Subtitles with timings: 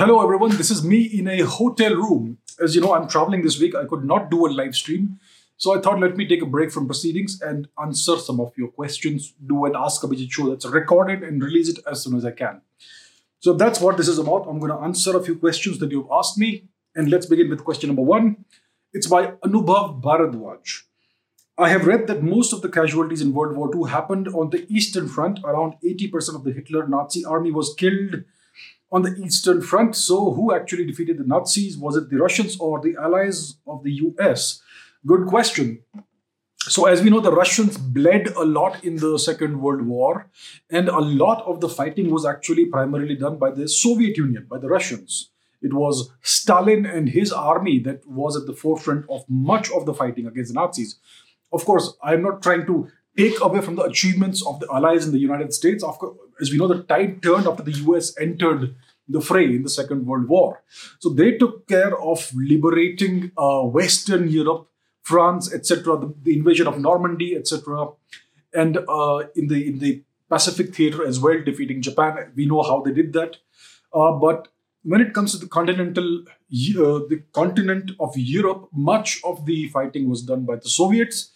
[0.00, 0.56] Hello, everyone.
[0.56, 2.38] This is me in a hotel room.
[2.58, 3.74] As you know, I'm traveling this week.
[3.74, 5.20] I could not do a live stream.
[5.58, 8.68] So I thought let me take a break from proceedings and answer some of your
[8.68, 9.34] questions.
[9.46, 12.62] Do an Ask Abhijit show that's recorded and release it as soon as I can.
[13.40, 14.46] So that's what this is about.
[14.48, 16.64] I'm going to answer a few questions that you've asked me.
[16.96, 18.46] And let's begin with question number one.
[18.94, 20.84] It's by Anubhav Bharadwaj.
[21.58, 24.64] I have read that most of the casualties in World War II happened on the
[24.72, 25.40] Eastern Front.
[25.44, 28.24] Around 80% of the Hitler Nazi army was killed
[28.92, 29.96] on the Eastern Front.
[29.96, 31.76] So, who actually defeated the Nazis?
[31.76, 34.62] Was it the Russians or the allies of the US?
[35.06, 35.82] Good question.
[36.58, 40.30] So, as we know, the Russians bled a lot in the Second World War,
[40.68, 44.58] and a lot of the fighting was actually primarily done by the Soviet Union, by
[44.58, 45.30] the Russians.
[45.62, 49.94] It was Stalin and his army that was at the forefront of much of the
[49.94, 50.98] fighting against the Nazis.
[51.52, 55.12] Of course, I'm not trying to take away from the achievements of the Allies in
[55.12, 55.82] the United States.
[55.82, 58.74] Of course, as we know, the tide turned after the US entered
[59.08, 60.62] the fray in the Second World War.
[61.00, 64.68] So they took care of liberating uh, Western Europe,
[65.02, 67.88] France, etc., the, the, invasion of Normandy, etc.,
[68.54, 72.32] and uh, in the in the Pacific theater as well, defeating Japan.
[72.36, 73.38] We know how they did that.
[73.92, 74.48] Uh, but
[74.82, 80.08] when it comes to the continental uh, the continent of Europe, much of the fighting
[80.08, 81.32] was done by the Soviets.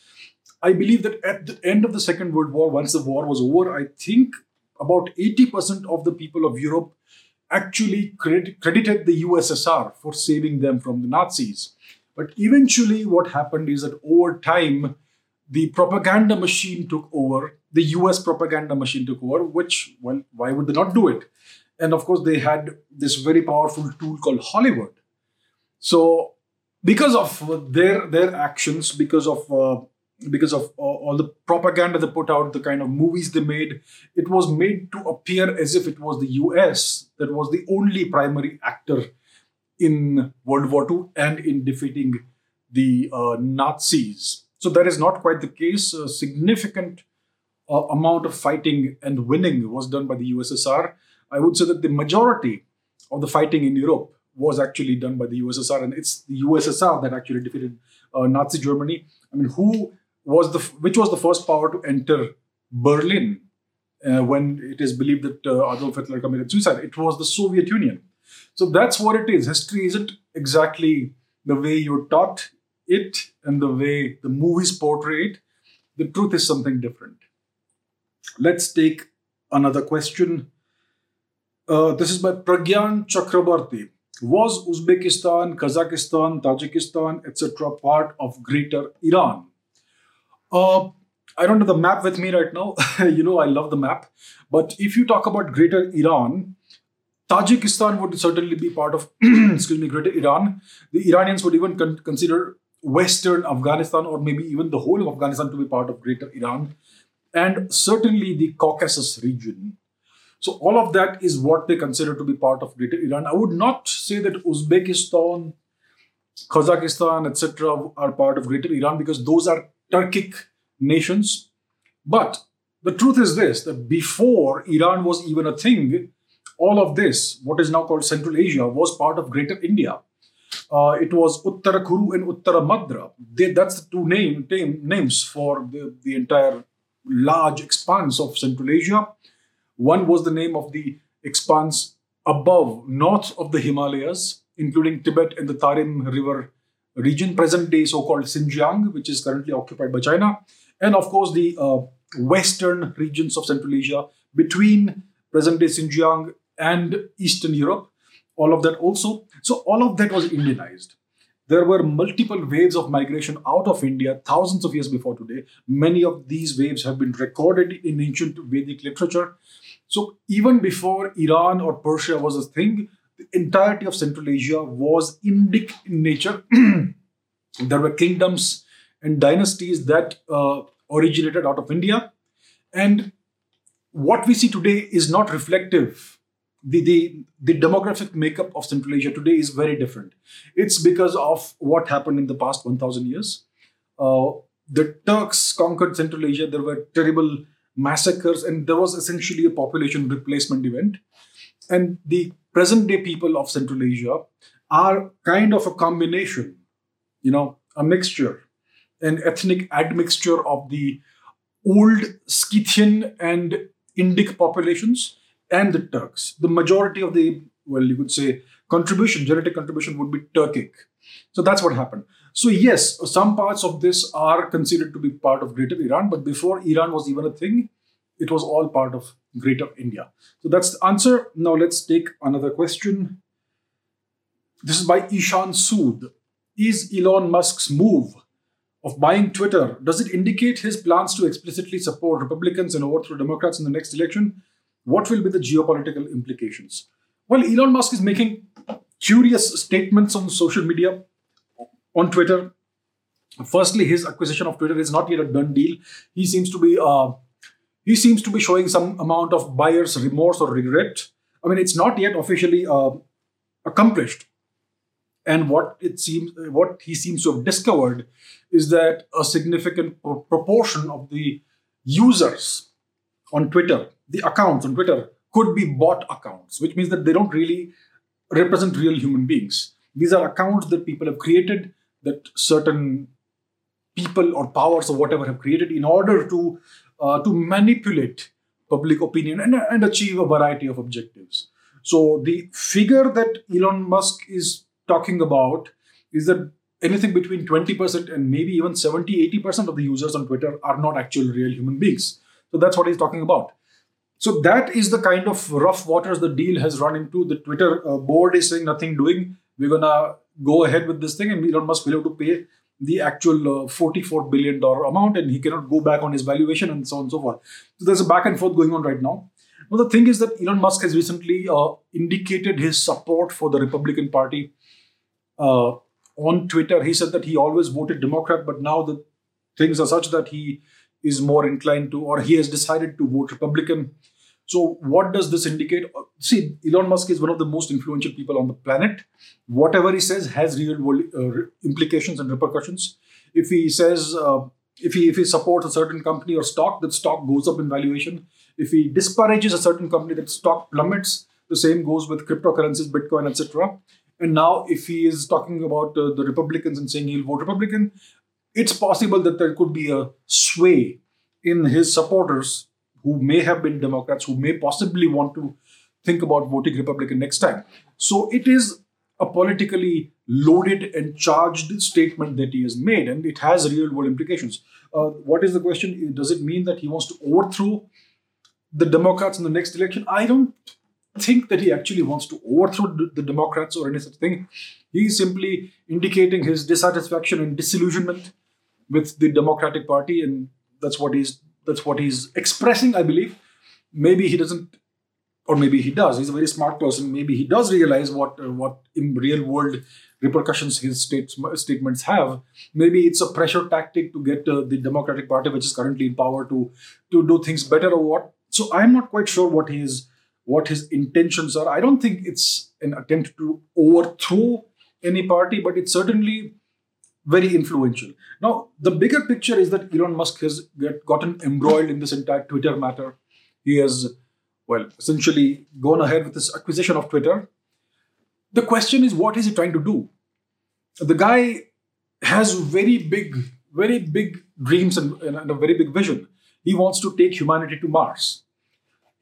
[0.65, 3.39] I believe that at the end of the Second World War, once the war was
[3.39, 4.35] over, I think
[4.81, 6.95] about 80% of the people of Europe
[7.51, 11.75] actually credit, credited the USSR for saving them from the Nazis.
[12.17, 14.95] But eventually, what happened is that over time,
[15.51, 20.67] the propaganda machine took over, the US propaganda machine took over, which, well, why would
[20.67, 21.25] they not do it?
[21.79, 24.95] And of course, they had this very powerful tool called Hollywood.
[25.79, 26.35] So,
[26.83, 29.81] because of their their actions, because of uh,
[30.31, 33.81] because of all the propaganda they put out, the kind of movies they made,
[34.15, 38.05] it was made to appear as if it was the US that was the only
[38.07, 39.05] primary actor
[39.79, 42.13] in World War II and in defeating
[42.71, 44.45] the uh, Nazis.
[44.59, 45.93] So that is not quite the case.
[45.93, 47.03] A significant
[47.71, 50.95] uh, amount of fighting and winning was done by the USSR.
[51.31, 52.65] I would say that the majority
[53.11, 57.03] of the fighting in Europe was actually done by the USSR, and it's the USSR
[57.03, 57.79] that actually defeated
[58.15, 59.07] uh, Nazi Germany.
[59.33, 59.93] I mean, who
[60.25, 62.31] was the which was the first power to enter
[62.73, 63.41] Berlin
[64.05, 66.85] uh, when it is believed that uh, Adolf Hitler committed suicide.
[66.85, 68.03] It was the Soviet Union.
[68.55, 69.47] So that's what it is.
[69.47, 71.15] History isn't exactly
[71.45, 72.51] the way you're taught
[72.87, 75.39] it and the way the movies portray it.
[75.97, 77.17] The truth is something different.
[78.39, 79.09] Let's take
[79.53, 80.51] another question.
[81.69, 83.91] Uh, this is by Pragyan Chakrabarti.
[84.23, 89.47] Was Uzbekistan, Kazakhstan, Tajikistan, etc., part of Greater Iran?
[90.55, 90.91] Uh,
[91.37, 92.77] I don't have the map with me right now.
[93.01, 94.07] you know, I love the map.
[94.51, 96.55] But if you talk about Greater Iran,
[97.29, 100.61] Tajikistan would certainly be part of, excuse me, Greater Iran.
[100.93, 105.51] The Iranians would even con- consider Western Afghanistan or maybe even the whole of Afghanistan
[105.51, 106.77] to be part of Greater Iran.
[107.35, 109.79] And certainly the Caucasus region.
[110.39, 113.27] So all of that is what they consider to be part of Greater Iran.
[113.27, 115.55] I would not say that Uzbekistan,
[116.49, 120.35] Kazakhstan, etc., are part of Greater Iran because those are Turkic
[120.81, 121.51] nations.
[122.07, 122.39] But
[122.83, 126.11] the truth is this that before Iran was even a thing,
[126.59, 129.99] all of this, what is now called Central Asia, was part of Greater India.
[130.71, 133.11] Uh, it was Uttara Kuru and Uttara Madra.
[133.33, 136.65] They, that's the two name, name, names for the, the entire
[137.05, 139.09] large expanse of Central Asia.
[139.77, 141.97] One was the name of the expanse
[142.27, 146.53] above, north of the Himalayas, including Tibet and the Tarim River
[146.95, 150.39] region, present day so called Xinjiang, which is currently occupied by China,
[150.81, 151.81] and of course the uh,
[152.19, 157.91] western regions of Central Asia between present day Xinjiang and Eastern Europe,
[158.37, 159.27] all of that also.
[159.43, 160.95] So, all of that was Indianized.
[161.47, 165.45] There were multiple waves of migration out of India thousands of years before today.
[165.69, 169.37] Many of these waves have been recorded in ancient Vedic literature.
[169.89, 172.89] So, even before Iran or Persia was a thing,
[173.19, 176.45] the entirety of Central Asia was Indic in nature.
[177.61, 178.65] there were kingdoms
[179.03, 182.13] and dynasties that uh, originated out of India.
[182.73, 183.13] And
[183.93, 186.19] what we see today is not reflective.
[186.63, 190.15] The, the, the demographic makeup of Central Asia today is very different.
[190.57, 193.45] It's because of what happened in the past 1,000 years.
[193.99, 194.31] Uh,
[194.69, 196.47] the Turks conquered Central Asia.
[196.47, 197.45] There were terrible
[197.77, 200.97] massacres, and there was essentially a population replacement event.
[201.69, 204.21] And the present day people of Central Asia
[204.71, 206.57] are kind of a combination,
[207.23, 208.45] you know, a mixture,
[209.03, 211.01] an ethnic admixture of the
[211.67, 213.69] old Scythian and
[213.99, 215.19] Indic populations
[215.51, 216.35] and the Turks.
[216.41, 220.71] The majority of the, well, you could say contribution, genetic contribution, would be Turkic.
[221.33, 222.05] So that's what happened.
[222.33, 226.25] So yes, some parts of this are considered to be part of Greater Iran, but
[226.25, 227.69] before Iran was even a thing,
[228.25, 230.09] it was all part of Greater India.
[230.41, 231.15] So that's the answer.
[231.35, 233.23] Now let's take another question.
[234.63, 236.11] This is by Ishan Sood.
[236.57, 238.15] Is Elon Musk's move
[238.85, 243.59] of buying Twitter, does it indicate his plans to explicitly support Republicans and overthrow Democrats
[243.59, 244.43] in the next election?
[244.85, 246.89] What will be the geopolitical implications?
[247.27, 248.47] Well, Elon Musk is making
[249.01, 251.03] curious statements on social media,
[251.95, 252.53] on Twitter.
[253.47, 255.77] Firstly, his acquisition of Twitter is not yet a done deal.
[256.15, 257.13] He seems to be uh,
[257.85, 261.09] he seems to be showing some amount of buyer's remorse or regret.
[261.45, 262.91] I mean, it's not yet officially uh,
[263.65, 264.27] accomplished.
[265.27, 268.07] And what it seems, what he seems to have discovered,
[268.51, 271.43] is that a significant proportion of the
[271.85, 272.71] users
[273.33, 277.33] on Twitter, the accounts on Twitter, could be bot accounts, which means that they don't
[277.33, 277.73] really
[278.31, 279.75] represent real human beings.
[279.95, 281.73] These are accounts that people have created,
[282.03, 283.09] that certain
[283.97, 286.61] people or powers or whatever have created in order to
[287.01, 288.31] uh, to manipulate
[288.69, 291.49] public opinion and, and achieve a variety of objectives.
[291.83, 295.71] So the figure that Elon Musk is talking about
[296.13, 296.51] is that
[296.83, 300.97] anything between 20% and maybe even 70 80% of the users on Twitter are not
[300.97, 302.21] actual real human beings.
[302.51, 303.53] So that's what he's talking about.
[304.19, 307.25] So that is the kind of rough waters the deal has run into.
[307.25, 309.37] The Twitter uh, board is saying nothing doing.
[309.59, 312.47] We're gonna go ahead with this thing, and Elon Musk will have to pay
[312.81, 316.71] the actual uh, 44 billion dollar amount, and he cannot go back on his valuation,
[316.71, 317.41] and so on and so forth.
[317.79, 319.31] So there's a back and forth going on right now.
[319.71, 323.61] Well, the thing is that Elon Musk has recently uh, indicated his support for the
[323.61, 324.53] Republican Party
[325.39, 325.73] uh,
[326.17, 326.83] on Twitter.
[326.83, 329.05] He said that he always voted Democrat, but now the
[329.57, 330.63] things are such that he
[331.03, 333.95] is more inclined to, or he has decided to vote Republican.
[334.47, 335.85] So, what does this indicate?
[336.19, 339.03] See, Elon Musk is one of the most influential people on the planet.
[339.47, 342.99] Whatever he says has real world uh, implications and repercussions.
[343.33, 344.41] If he says, uh,
[344.79, 347.69] if he if he supports a certain company or stock, that stock goes up in
[347.69, 348.27] valuation.
[348.59, 351.27] If he disparages a certain company, that stock plummets.
[351.49, 353.79] The same goes with cryptocurrencies, Bitcoin, etc.
[354.19, 357.93] And now, if he is talking about uh, the Republicans and saying he'll vote Republican,
[358.55, 361.01] it's possible that there could be a sway
[361.43, 362.69] in his supporters
[363.05, 365.57] who may have been Democrats, who may possibly want to
[366.05, 367.65] think about voting Republican next time.
[367.97, 368.81] So it is
[369.21, 374.09] a politically loaded and charged statement that he has made, and it has real world
[374.09, 374.63] implications.
[374.93, 376.13] Uh, what is the question?
[376.15, 377.89] Does it mean that he wants to overthrow
[378.73, 380.05] the Democrats in the next election?
[380.09, 380.55] I don't
[381.19, 384.49] think that he actually wants to overthrow the Democrats or any such thing.
[384.93, 388.33] He is simply indicating his dissatisfaction and disillusionment
[388.91, 390.49] with the Democratic Party, and
[390.81, 392.95] that's what he's that's what he's expressing.
[392.95, 393.37] I believe.
[393.93, 394.77] Maybe he doesn't,
[395.47, 396.19] or maybe he does.
[396.19, 397.13] He's a very smart person.
[397.13, 399.77] Maybe he does realize what uh, what in real world
[400.21, 402.41] repercussions his statements have.
[402.73, 406.15] Maybe it's a pressure tactic to get uh, the Democratic Party, which is currently in
[406.15, 406.73] power, to
[407.13, 408.33] to do things better or what.
[408.51, 410.09] So I'm not quite sure what he is
[410.45, 411.69] what his intentions are.
[411.69, 414.67] I don't think it's an attempt to overthrow
[415.03, 416.55] any party, but it's certainly
[417.27, 418.11] very influential.
[418.41, 422.45] Now, the bigger picture is that Elon Musk has get, gotten embroiled in this entire
[422.45, 423.17] Twitter matter.
[423.63, 424.15] He has,
[424.67, 427.49] well, essentially gone ahead with this acquisition of Twitter.
[428.53, 430.09] The question is, what is he trying to do?
[430.99, 431.63] The guy
[432.23, 433.37] has very big,
[433.73, 436.29] very big dreams and, and a very big vision.
[436.63, 438.45] He wants to take humanity to Mars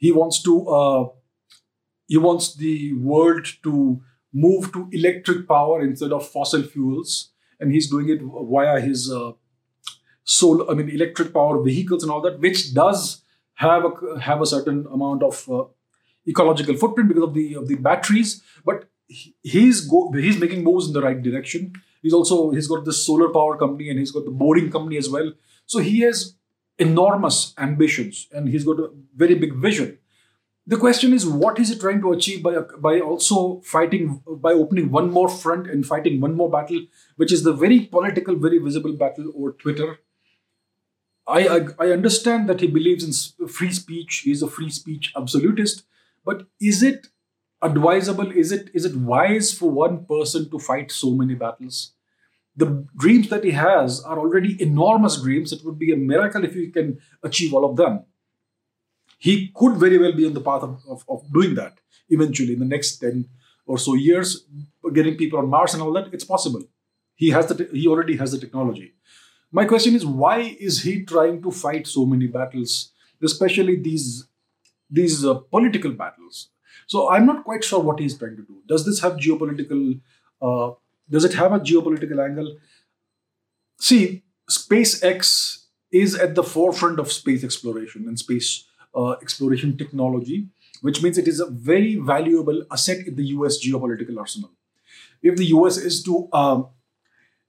[0.02, 1.08] he wants to uh,
[2.08, 4.02] he wants the world to
[4.34, 7.30] move to electric power instead of fossil fuels,
[7.62, 9.32] and he's doing it via his uh,
[10.24, 13.22] solar, I mean, electric power vehicles and all that, which does
[13.54, 15.64] have a have a certain amount of uh,
[16.28, 18.88] ecological footprint because of the of the batteries, but
[19.42, 21.72] he's go, he's making moves in the right direction.
[22.02, 25.08] He's also he's got this solar power company and he's got the boring company as
[25.08, 25.32] well.
[25.66, 26.34] So he has
[26.78, 29.98] enormous ambitions and he's got a very big vision.
[30.66, 34.90] The question is, what is he trying to achieve by, by also fighting, by opening
[34.90, 38.92] one more front and fighting one more battle, which is the very political, very visible
[38.92, 39.98] battle over Twitter?
[41.26, 45.84] I, I, I understand that he believes in free speech, he's a free speech absolutist,
[46.24, 47.08] but is it
[47.60, 51.92] advisable, is it, is it wise for one person to fight so many battles?
[52.56, 55.52] the dreams that he has are already enormous dreams.
[55.52, 58.04] It would be a miracle if he can achieve all of them.
[59.22, 62.58] He could very well be on the path of, of, of doing that eventually in
[62.58, 63.28] the next 10
[63.66, 64.46] or so years,
[64.92, 66.12] getting people on Mars and all that.
[66.12, 66.62] It's possible.
[67.14, 68.94] He has the he already has the technology.
[69.52, 72.90] My question is why is he trying to fight so many battles,
[73.22, 74.26] especially these
[74.90, 76.48] these uh, political battles?
[76.88, 78.56] So I'm not quite sure what he's trying to do.
[78.66, 80.00] Does this have geopolitical?
[80.40, 80.72] Uh,
[81.08, 82.56] does it have a geopolitical angle?
[83.78, 88.64] See, SpaceX is at the forefront of space exploration and space
[88.94, 90.48] uh, exploration technology,
[90.80, 93.64] which means it is a very valuable asset in the U.S.
[93.64, 94.50] geopolitical arsenal.
[95.22, 95.76] If the U.S.
[95.76, 96.68] is to um,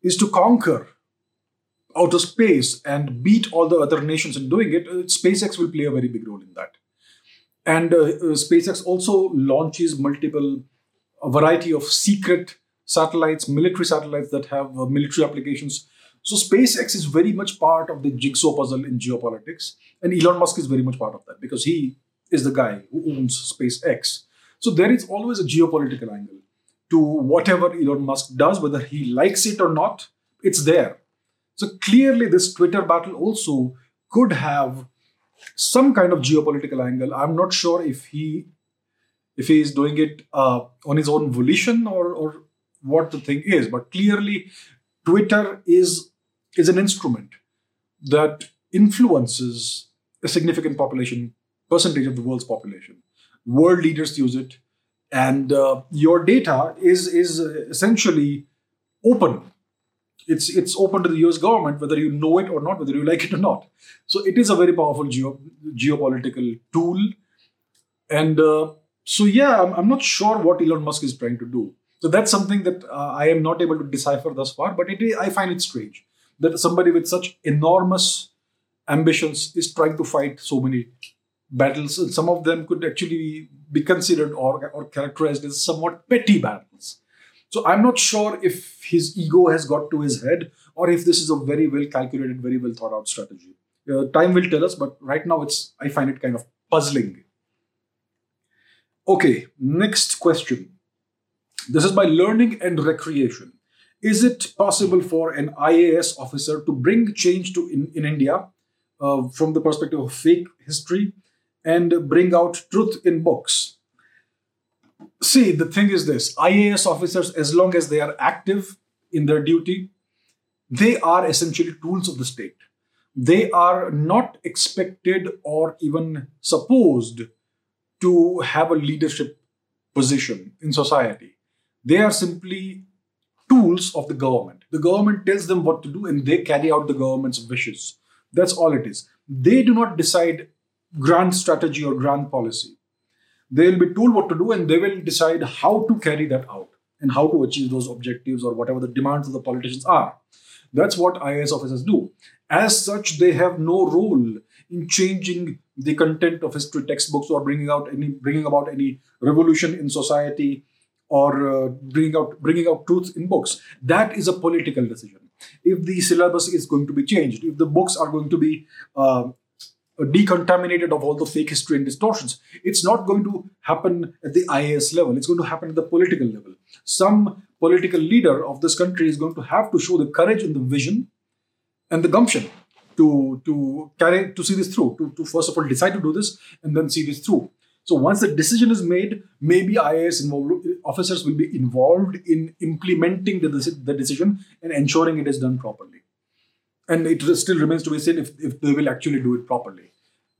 [0.01, 0.87] is to conquer
[1.95, 5.85] outer space and beat all the other nations in doing it, uh, SpaceX will play
[5.85, 6.71] a very big role in that.
[7.65, 10.63] And uh, uh, SpaceX also launches multiple,
[11.21, 15.87] a variety of secret satellites, military satellites that have uh, military applications.
[16.23, 20.57] So SpaceX is very much part of the jigsaw puzzle in geopolitics, and Elon Musk
[20.57, 21.97] is very much part of that because he
[22.31, 24.23] is the guy who owns SpaceX.
[24.59, 26.39] So there is always a geopolitical angle
[26.89, 30.07] to whatever Elon Musk does, whether he likes it or not.
[30.41, 30.97] It's there
[31.55, 33.75] so clearly, this Twitter battle also
[34.09, 34.85] could have
[35.55, 37.13] some kind of geopolitical angle.
[37.13, 38.45] I'm not sure if he
[39.35, 42.43] if he is doing it uh, on his own volition or or
[42.81, 44.51] what the thing is, but clearly,
[45.05, 46.11] Twitter is
[46.57, 47.29] is an instrument
[48.01, 49.87] that influences
[50.23, 51.33] a significant population
[51.69, 52.97] percentage of the world's population.
[53.45, 54.57] World leaders use it,
[55.11, 58.45] and uh, your data is is essentially
[59.03, 59.51] open
[60.27, 63.03] it's it's open to the US government whether you know it or not, whether you
[63.11, 63.67] like it or not.
[64.05, 65.39] So it is a very powerful geo,
[65.75, 66.99] geopolitical tool.
[68.09, 71.73] And uh, so, yeah, I'm, I'm, not sure what Elon Musk is trying to do.
[71.99, 75.17] So that's something that uh, I am not able to decipher thus far, but it,
[75.17, 76.05] I find it strange
[76.39, 78.29] that somebody with such enormous
[78.87, 80.87] ambitions is trying to fight so many
[81.49, 81.97] battles.
[81.97, 86.99] And some of them could actually be considered or, or characterized as somewhat petty battles.
[87.49, 91.21] So I'm not sure if his ego has got to his head or if this
[91.21, 93.55] is a very well calculated, very well thought out strategy.
[93.91, 97.23] Uh, time will tell us, but right now it's I find it kind of puzzling.
[99.07, 100.71] Okay, next question.
[101.69, 103.52] This is by learning and recreation.
[104.03, 108.49] Is it possible for an IAS officer to bring change to in, in India
[108.99, 111.13] uh, from the perspective of fake history
[111.63, 113.77] and bring out truth in books?
[115.21, 118.77] See, the thing is this IAS officers, as long as they are active
[119.13, 119.89] in their duty,
[120.69, 122.57] they are essentially tools of the state.
[123.15, 127.21] They are not expected or even supposed
[128.01, 129.39] to have a leadership
[129.95, 131.37] position in society.
[131.85, 132.83] They are simply
[133.53, 134.63] tools of the government.
[134.71, 137.97] The government tells them what to do and they carry out the government's wishes.
[138.31, 139.07] That's all it is.
[139.27, 140.47] They do not decide
[140.99, 142.77] grand strategy or grand policy
[143.53, 146.49] they will be told what to do and they will decide how to carry that
[146.49, 146.69] out
[146.99, 150.17] and how to achieve those objectives or whatever the demands of the politicians are.
[150.73, 152.11] That's what IAS officers do.
[152.49, 154.37] As such, they have no role
[154.71, 159.75] in changing the content of history textbooks or bringing out any bringing about any revolution
[159.75, 160.65] in society
[161.19, 163.61] or uh, bringing out bringing out truth in books.
[163.93, 165.29] That is a political decision.
[165.63, 168.51] If the syllabus is going to be changed, if the books are going to be
[168.95, 169.23] uh,
[169.99, 172.39] decontaminated of all the fake history and distortions.
[172.63, 175.15] It's not going to happen at the IAS level.
[175.17, 176.55] It's going to happen at the political level.
[176.83, 180.55] Some political leader of this country is going to have to show the courage and
[180.55, 181.07] the vision
[181.91, 182.49] and the gumption
[182.97, 184.95] to to carry to see this through.
[184.97, 187.43] To, to first of all decide to do this and then see this through.
[187.85, 190.23] So once the decision is made, maybe IAS
[190.85, 196.01] officers will be involved in implementing the, the decision and ensuring it is done properly.
[196.87, 199.91] And it still remains to be seen if, if they will actually do it properly.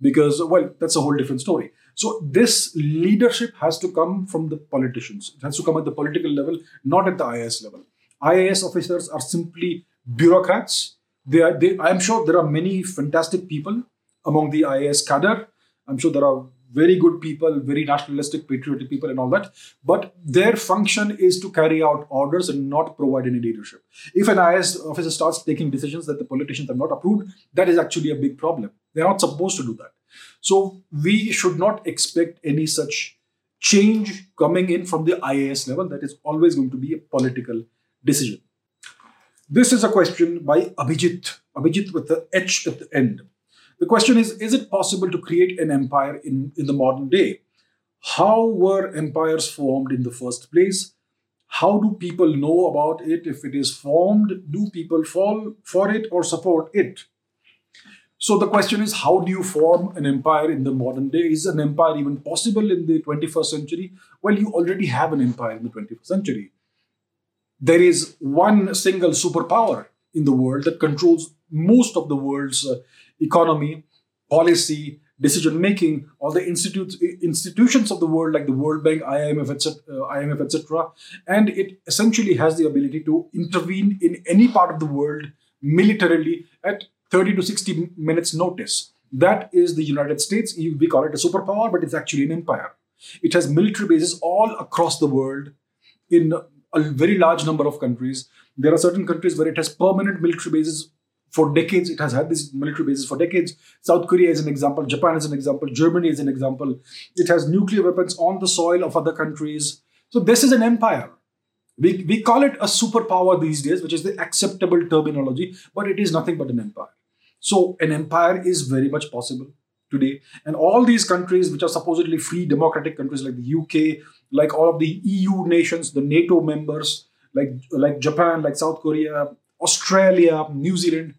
[0.01, 1.71] Because well that's a whole different story.
[1.95, 5.33] So this leadership has to come from the politicians.
[5.37, 7.83] It has to come at the political level not at the ias level.
[8.21, 9.85] Ias officers are simply
[10.15, 10.97] bureaucrats.
[11.25, 13.83] They are they, i'm sure there are many fantastic people
[14.25, 15.45] among the ias cadre.
[15.87, 19.53] I'm sure there are very good people, very nationalistic, patriotic people, and all that.
[19.83, 23.83] But their function is to carry out orders and not provide any leadership.
[24.13, 27.77] If an IS officer starts taking decisions that the politicians have not approved, that is
[27.77, 28.71] actually a big problem.
[28.93, 29.91] They're not supposed to do that.
[30.41, 33.17] So we should not expect any such
[33.59, 35.87] change coming in from the IAS level.
[35.87, 37.63] That is always going to be a political
[38.03, 38.41] decision.
[39.49, 41.39] This is a question by Abhijit.
[41.55, 43.21] Abhijit with the H at the end.
[43.83, 47.41] The question is Is it possible to create an empire in, in the modern day?
[48.15, 50.93] How were empires formed in the first place?
[51.47, 54.31] How do people know about it if it is formed?
[54.49, 57.01] Do people fall for it or support it?
[58.17, 61.25] So the question is how do you form an empire in the modern day?
[61.35, 63.91] Is an empire even possible in the 21st century?
[64.21, 66.53] Well, you already have an empire in the 21st century.
[67.59, 72.75] There is one single superpower in the world that controls most of the world's uh,
[73.23, 73.83] economy,
[74.29, 79.49] policy, decision making, all the institutes, institutions of the world like the World Bank, IMF,
[79.49, 80.87] etc., uh, IMF, etc.,
[81.27, 85.25] and it essentially has the ability to intervene in any part of the world
[85.61, 88.91] militarily at 30 to 60 minutes notice.
[89.11, 90.55] That is the United States.
[90.57, 92.71] We call it a superpower, but it's actually an empire.
[93.21, 95.51] It has military bases all across the world
[96.09, 96.33] in
[96.73, 98.27] a very large number of countries.
[98.57, 100.89] There are certain countries where it has permanent military bases
[101.33, 101.89] for decades.
[101.89, 103.55] It has had these military bases for decades.
[103.81, 104.85] South Korea is an example.
[104.85, 105.67] Japan is an example.
[105.67, 106.79] Germany is an example.
[107.15, 109.81] It has nuclear weapons on the soil of other countries.
[110.09, 111.09] So this is an empire.
[111.77, 115.99] We, we call it a superpower these days, which is the acceptable terminology, but it
[115.99, 116.93] is nothing but an empire.
[117.39, 119.47] So an empire is very much possible
[119.89, 120.21] today.
[120.45, 124.69] And all these countries, which are supposedly free democratic countries like the UK, like all
[124.69, 130.77] of the EU nations, the NATO members, like, like Japan, like South Korea, Australia, New
[130.77, 131.15] Zealand,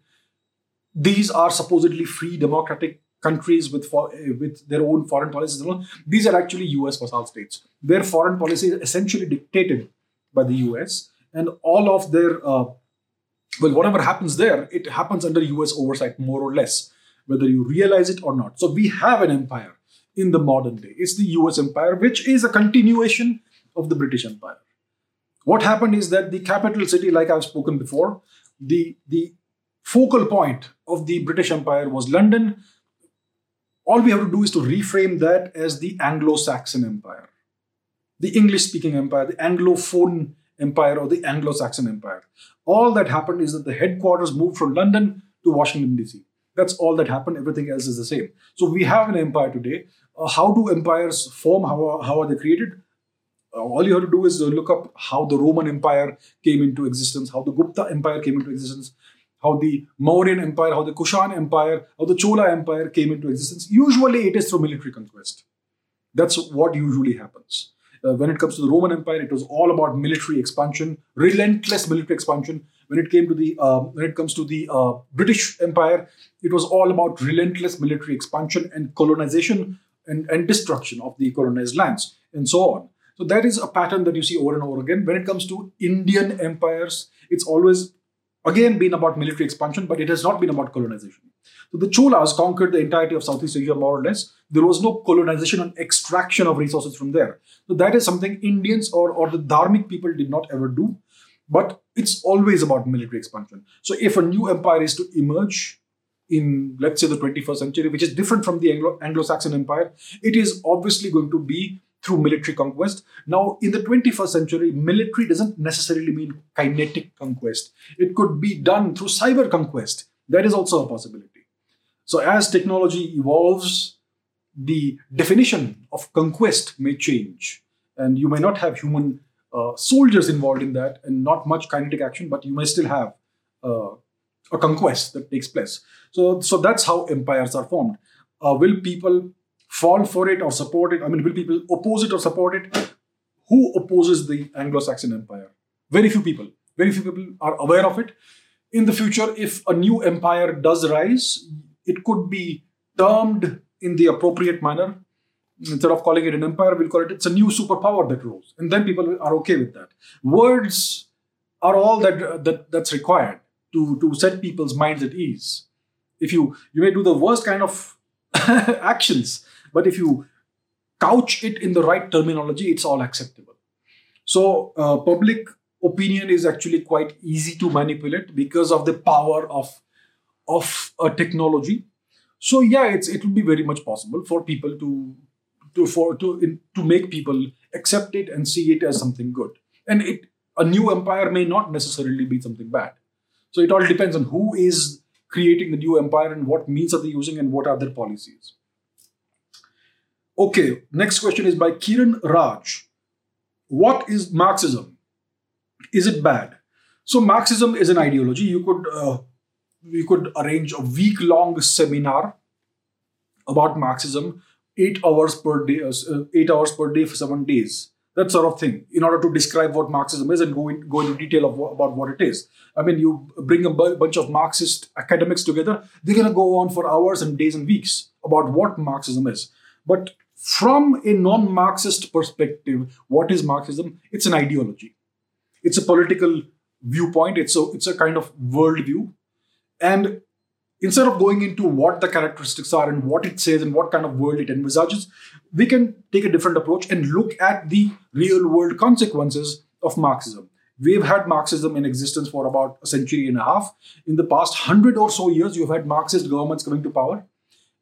[0.95, 5.63] these are supposedly free democratic countries with for, with their own foreign policies.
[6.07, 6.97] These are actually U.S.
[6.97, 7.67] vassal states.
[7.81, 9.89] Their foreign policy is essentially dictated
[10.33, 11.09] by the U.S.
[11.33, 12.65] and all of their uh,
[13.61, 15.73] well, whatever happens there, it happens under U.S.
[15.77, 16.91] oversight more or less,
[17.25, 18.59] whether you realize it or not.
[18.59, 19.75] So we have an empire
[20.15, 20.93] in the modern day.
[20.97, 21.57] It's the U.S.
[21.59, 23.41] empire, which is a continuation
[23.75, 24.57] of the British Empire.
[25.43, 28.21] What happened is that the capital city, like I've spoken before,
[28.59, 29.33] the the
[29.85, 32.63] focal point of the British Empire was London.
[33.85, 37.29] All we have to do is to reframe that as the Anglo Saxon Empire,
[38.19, 42.23] the English speaking empire, the Anglophone empire, or the Anglo Saxon Empire.
[42.65, 46.23] All that happened is that the headquarters moved from London to Washington, D.C.
[46.55, 47.37] That's all that happened.
[47.37, 48.29] Everything else is the same.
[48.55, 49.85] So we have an empire today.
[50.17, 51.63] Uh, how do empires form?
[51.63, 52.69] How are, how are they created?
[53.55, 56.85] Uh, all you have to do is look up how the Roman Empire came into
[56.85, 58.93] existence, how the Gupta Empire came into existence,
[59.45, 59.73] how the
[60.09, 63.69] Mauryan Empire, how the Kushan Empire, how the Chola Empire came into existence.
[63.69, 65.43] Usually it is through military conquest.
[66.13, 67.71] That's what usually happens.
[68.03, 71.89] Uh, when it comes to the Roman Empire, it was all about military expansion, relentless
[71.89, 72.65] military expansion.
[72.87, 76.07] When it came to the uh, when it comes to the uh, British Empire,
[76.43, 81.75] it was all about relentless military expansion and colonization and, and destruction of the colonized
[81.75, 82.89] lands and so on.
[83.17, 85.03] So that is a pattern that you see over and over again.
[85.05, 87.93] When it comes to Indian empires, it's always
[88.45, 91.21] again been about military expansion, but it has not been about colonization.
[91.71, 94.31] So the Cholas conquered the entirety of Southeast Asia more or less.
[94.49, 97.39] There was no colonization and extraction of resources from there.
[97.67, 100.97] So that is something Indians or, or the Dharmic people did not ever do.
[101.49, 103.65] But it's always about military expansion.
[103.83, 105.79] So if a new empire is to emerge
[106.29, 110.35] in, let's say, the 21st century, which is different from the Anglo- Anglo-Saxon empire, it
[110.35, 113.03] is obviously going to be through military conquest.
[113.25, 117.73] Now, in the 21st century, military doesn't necessarily mean kinetic conquest.
[117.97, 120.05] It could be done through cyber conquest.
[120.29, 121.47] That is also a possibility.
[122.05, 123.97] So, as technology evolves,
[124.55, 127.63] the definition of conquest may change.
[127.97, 132.01] And you may not have human uh, soldiers involved in that and not much kinetic
[132.01, 133.13] action, but you may still have
[133.63, 133.95] uh,
[134.51, 135.81] a conquest that takes place.
[136.11, 137.97] So, so that's how empires are formed.
[138.41, 139.31] Uh, will people
[139.81, 141.03] fall for it or support it?
[141.03, 142.93] I mean, will people oppose it or support it?
[143.49, 145.51] Who opposes the Anglo Saxon Empire?
[145.91, 146.47] Very few people.
[146.77, 148.13] Very few people are aware of it.
[148.71, 151.47] In the future, if a new empire does rise,
[151.85, 152.65] it could be
[152.97, 154.95] termed in the appropriate manner.
[155.59, 158.53] Instead of calling it an empire, we'll call it it's a new superpower that rose.
[158.57, 159.89] And then people are okay with that.
[160.23, 161.07] Words
[161.61, 163.39] are all that, that that's required
[163.73, 165.67] to, to set people's minds at ease.
[166.19, 167.97] If you you may do the worst kind of
[168.33, 169.44] actions,
[169.75, 170.25] but if you
[170.99, 173.55] couch it in the right terminology, it's all acceptable.
[174.23, 175.49] So uh, public
[175.83, 179.73] opinion is actually quite easy to manipulate because of the power of
[180.47, 181.85] of a technology.
[182.39, 185.15] So yeah, it's it will be very much possible for people to
[185.75, 189.51] to for to in, to make people accept it and see it as something good.
[189.87, 192.93] And it a new empire may not necessarily be something bad.
[193.51, 197.01] So it all depends on who is creating the new empire and what means are
[197.01, 198.53] they using and what are their policies.
[200.37, 202.89] Okay, next question is by Kiran Raj.
[203.69, 204.97] What is Marxism?
[205.93, 206.57] Is it bad?
[207.05, 208.43] So Marxism is an ideology.
[208.43, 209.19] You could uh,
[209.83, 212.35] we could arrange a week long seminar
[213.47, 214.41] about Marxism,
[214.77, 217.91] eight hours per day, uh, uh, eight hours per day for seven days.
[218.15, 221.01] That sort of thing, in order to describe what Marxism is and go, in, go
[221.01, 222.47] into detail of, about what it is.
[222.75, 226.57] I mean, you bring a b- bunch of Marxist academics together, they're going to go
[226.57, 229.51] on for hours and days and weeks about what Marxism is.
[229.85, 233.99] But from a non Marxist perspective, what is Marxism?
[234.11, 234.95] It's an ideology,
[235.63, 236.43] it's a political
[236.81, 239.11] viewpoint, it's a, it's a kind of worldview
[239.79, 240.21] and
[240.81, 244.05] instead of going into what the characteristics are and what it says and what kind
[244.05, 245.07] of world it envisages,
[245.53, 250.49] we can take a different approach and look at the real world consequences of Marxism.
[250.79, 253.73] We've had Marxism in existence for about a century and a half.
[254.05, 257.25] In the past hundred or so years, you've had Marxist governments coming to power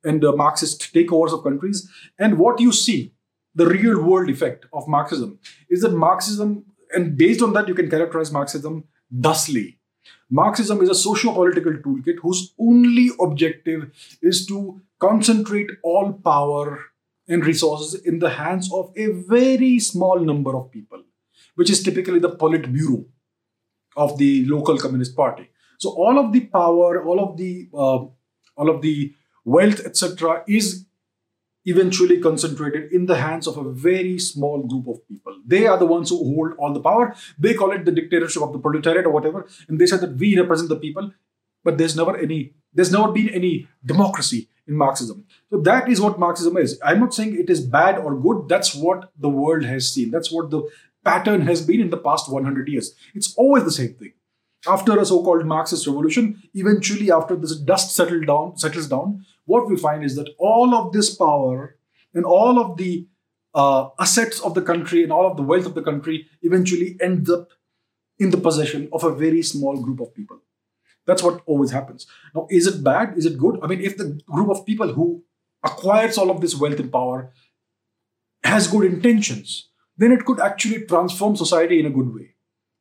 [0.04, 1.90] and uh, Marxist takeovers of countries.
[2.20, 3.14] And what you see,
[3.56, 5.40] the real world effect of Marxism,
[5.70, 9.80] is that Marxism, and based on that, you can characterize Marxism thusly.
[10.30, 16.80] Marxism is a socio-political toolkit whose only objective is to concentrate all power
[17.28, 21.02] and resources in the hands of a very small number of people,
[21.56, 23.06] which is typically the Politburo
[23.96, 25.50] of the local Communist Party.
[25.78, 28.06] So all of the power, all of the uh,
[28.56, 29.14] all of the
[29.46, 30.86] wealth, etc., is
[31.66, 35.36] eventually concentrated in the hands of a very small group of people.
[35.46, 37.16] They are the ones who hold all the power.
[37.40, 40.38] They call it the dictatorship of the proletariat or whatever, and they say that we
[40.40, 41.12] represent the people.
[41.64, 45.26] But there's never any, there's never been any democracy in Marxism.
[45.50, 46.80] So that is what Marxism is.
[46.84, 48.50] I'm not saying it is bad or good.
[48.50, 50.12] That's what the world has seen.
[50.12, 50.70] That's what the
[51.06, 52.96] pattern has been in the past 100 years.
[53.14, 54.14] It's always the same thing.
[54.66, 59.76] After a so-called Marxist revolution, eventually after this dust settled down, settles down, what we
[59.76, 61.78] find is that all of this power
[62.14, 63.08] and all of the
[63.54, 67.30] uh, assets of the country and all of the wealth of the country eventually ends
[67.30, 67.50] up
[68.20, 70.40] in the possession of a very small group of people.
[71.06, 72.08] That's what always happens.
[72.34, 73.18] Now, is it bad?
[73.18, 73.60] Is it good?
[73.62, 75.24] I mean, if the group of people who
[75.62, 77.32] acquires all of this wealth and power
[78.44, 82.33] has good intentions, then it could actually transform society in a good way.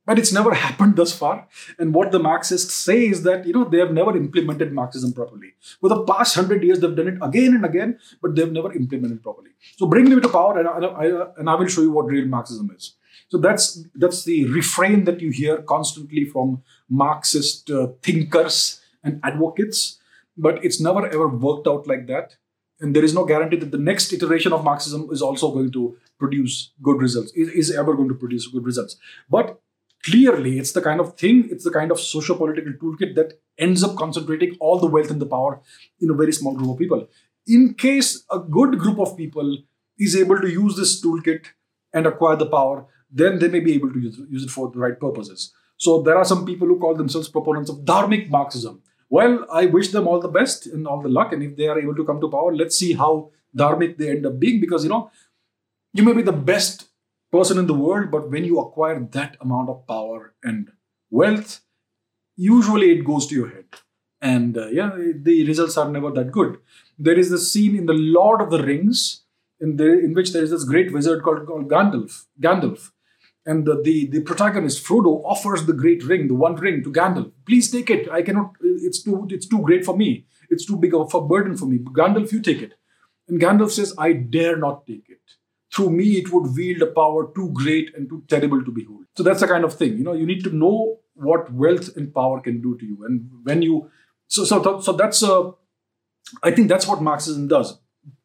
[0.04, 1.46] But it's never happened thus far.
[1.78, 5.54] And what the Marxists say is that, you know, they have never implemented Marxism properly.
[5.80, 9.22] For the past hundred years, they've done it again and again, but they've never implemented
[9.22, 9.50] properly.
[9.76, 12.26] So bring me to power, and I, I, and I will show you what real
[12.26, 12.94] Marxism is.
[13.28, 19.98] So that's that's the refrain that you hear constantly from Marxist uh, thinkers and advocates,
[20.36, 22.36] but it's never ever worked out like that.
[22.80, 25.96] And there is no guarantee that the next iteration of Marxism is also going to
[26.18, 28.96] produce good results, is, is ever going to produce good results.
[29.30, 29.60] But
[30.04, 33.96] clearly it's the kind of thing it's the kind of socio-political toolkit that ends up
[33.96, 35.60] concentrating all the wealth and the power
[36.00, 37.08] in a very small group of people.
[37.46, 39.58] In case a good group of people
[39.98, 41.46] is able to use this toolkit
[41.92, 44.78] and acquire the power then they may be able to use, use it for the
[44.78, 45.52] right purposes.
[45.76, 48.82] So there are some people who call themselves proponents of dharmic marxism.
[49.10, 51.78] Well i wish them all the best and all the luck and if they are
[51.78, 54.90] able to come to power let's see how dharmic they end up being because you
[54.90, 55.10] know
[55.92, 56.86] you may be the best
[57.32, 60.70] person in the world, but when you acquire that amount of power and
[61.10, 61.60] wealth,
[62.36, 63.64] usually it goes to your head.
[64.20, 66.58] And uh, yeah, the results are never that good.
[66.98, 69.22] There is this scene in the Lord of the Rings,
[69.60, 72.26] in, the, in which there is this great wizard called, called Gandalf.
[72.40, 72.90] Gandalf.
[73.44, 77.32] And the, the, the protagonist, Frodo, offers the great ring, the one ring, to Gandalf.
[77.46, 78.08] Please take it.
[78.10, 80.26] I cannot, it's too, it's too great for me.
[80.50, 81.78] It's too big of a burden for me.
[81.78, 82.74] Gandalf, you take it.
[83.26, 85.18] And Gandalf says, I dare not take it
[85.72, 89.04] through me it would wield a power too great and too terrible to behold.
[89.16, 89.96] So that's the kind of thing.
[89.96, 93.04] You know, you need to know what wealth and power can do to you.
[93.04, 93.90] And when you
[94.28, 95.52] so so so that's a
[96.42, 97.78] I think that's what Marxism does.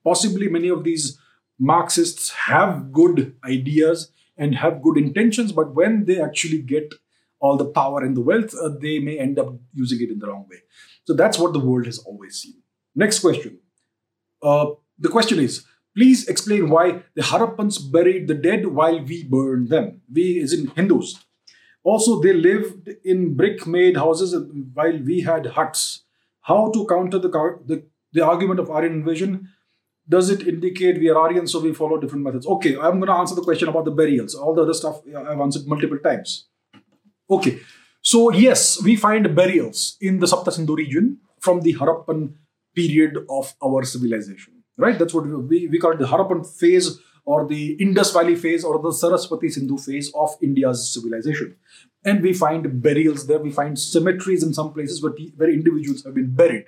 [0.03, 1.19] Possibly many of these
[1.59, 6.93] Marxists have good ideas and have good intentions, but when they actually get
[7.39, 10.27] all the power and the wealth, uh, they may end up using it in the
[10.27, 10.57] wrong way.
[11.05, 12.61] So that's what the world has always seen.
[12.95, 13.59] Next question.
[14.41, 14.67] Uh,
[14.99, 15.65] the question is
[15.97, 20.01] Please explain why the Harappans buried the dead while we burned them.
[20.13, 21.25] We is in Hindus.
[21.83, 24.35] Also, they lived in brick-made houses
[24.75, 26.03] while we had huts.
[26.41, 27.29] How to counter the,
[27.65, 27.83] the,
[28.13, 29.49] the argument of Aryan invasion?
[30.07, 32.45] Does it indicate we are Aryan, so we follow different methods?
[32.45, 34.35] Okay, I'm going to answer the question about the burials.
[34.35, 36.45] All the other stuff I've answered multiple times.
[37.27, 37.59] Okay,
[38.03, 42.33] so yes, we find burials in the Sapta Sindhu region from the Harappan
[42.75, 44.97] period of our civilization right?
[44.97, 48.81] That's what we, we call it the Harappan phase or the Indus Valley phase or
[48.81, 51.55] the Saraswati Sindhu phase of India's civilization.
[52.05, 56.15] And we find burials there, we find cemeteries in some places where, where individuals have
[56.15, 56.65] been buried.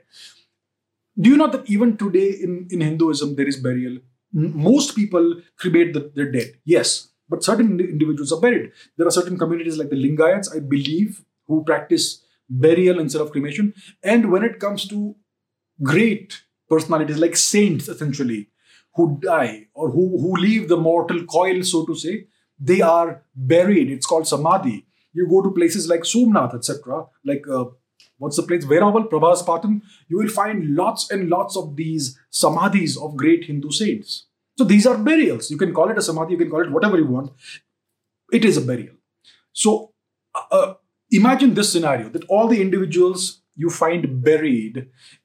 [1.17, 4.00] Do you know that even today in, in Hinduism there is burial?
[4.34, 8.72] Most people cremate the, their dead, yes, but certain individuals are buried.
[8.98, 13.74] There are certain communities like the Lingayats, I believe, who practice burial instead of cremation.
[14.04, 15.15] And when it comes to
[15.82, 18.47] great personalities like saints essentially
[18.95, 22.27] who die or who, who leave the mortal coil so to say
[22.60, 27.65] they are buried it's called samadhi you go to places like somnath etc like uh,
[28.19, 33.01] what's the place Veraval, Prabhas Patan, you will find lots and lots of these samadhis
[33.01, 34.25] of great Hindu saints.
[34.58, 35.49] So these are burials.
[35.49, 37.32] You can call it a samadhi, you can call it whatever you want.
[38.32, 38.95] It is a burial.
[39.53, 39.93] So
[40.36, 40.73] uh, uh
[41.12, 44.76] imagine this scenario that all the individuals you find buried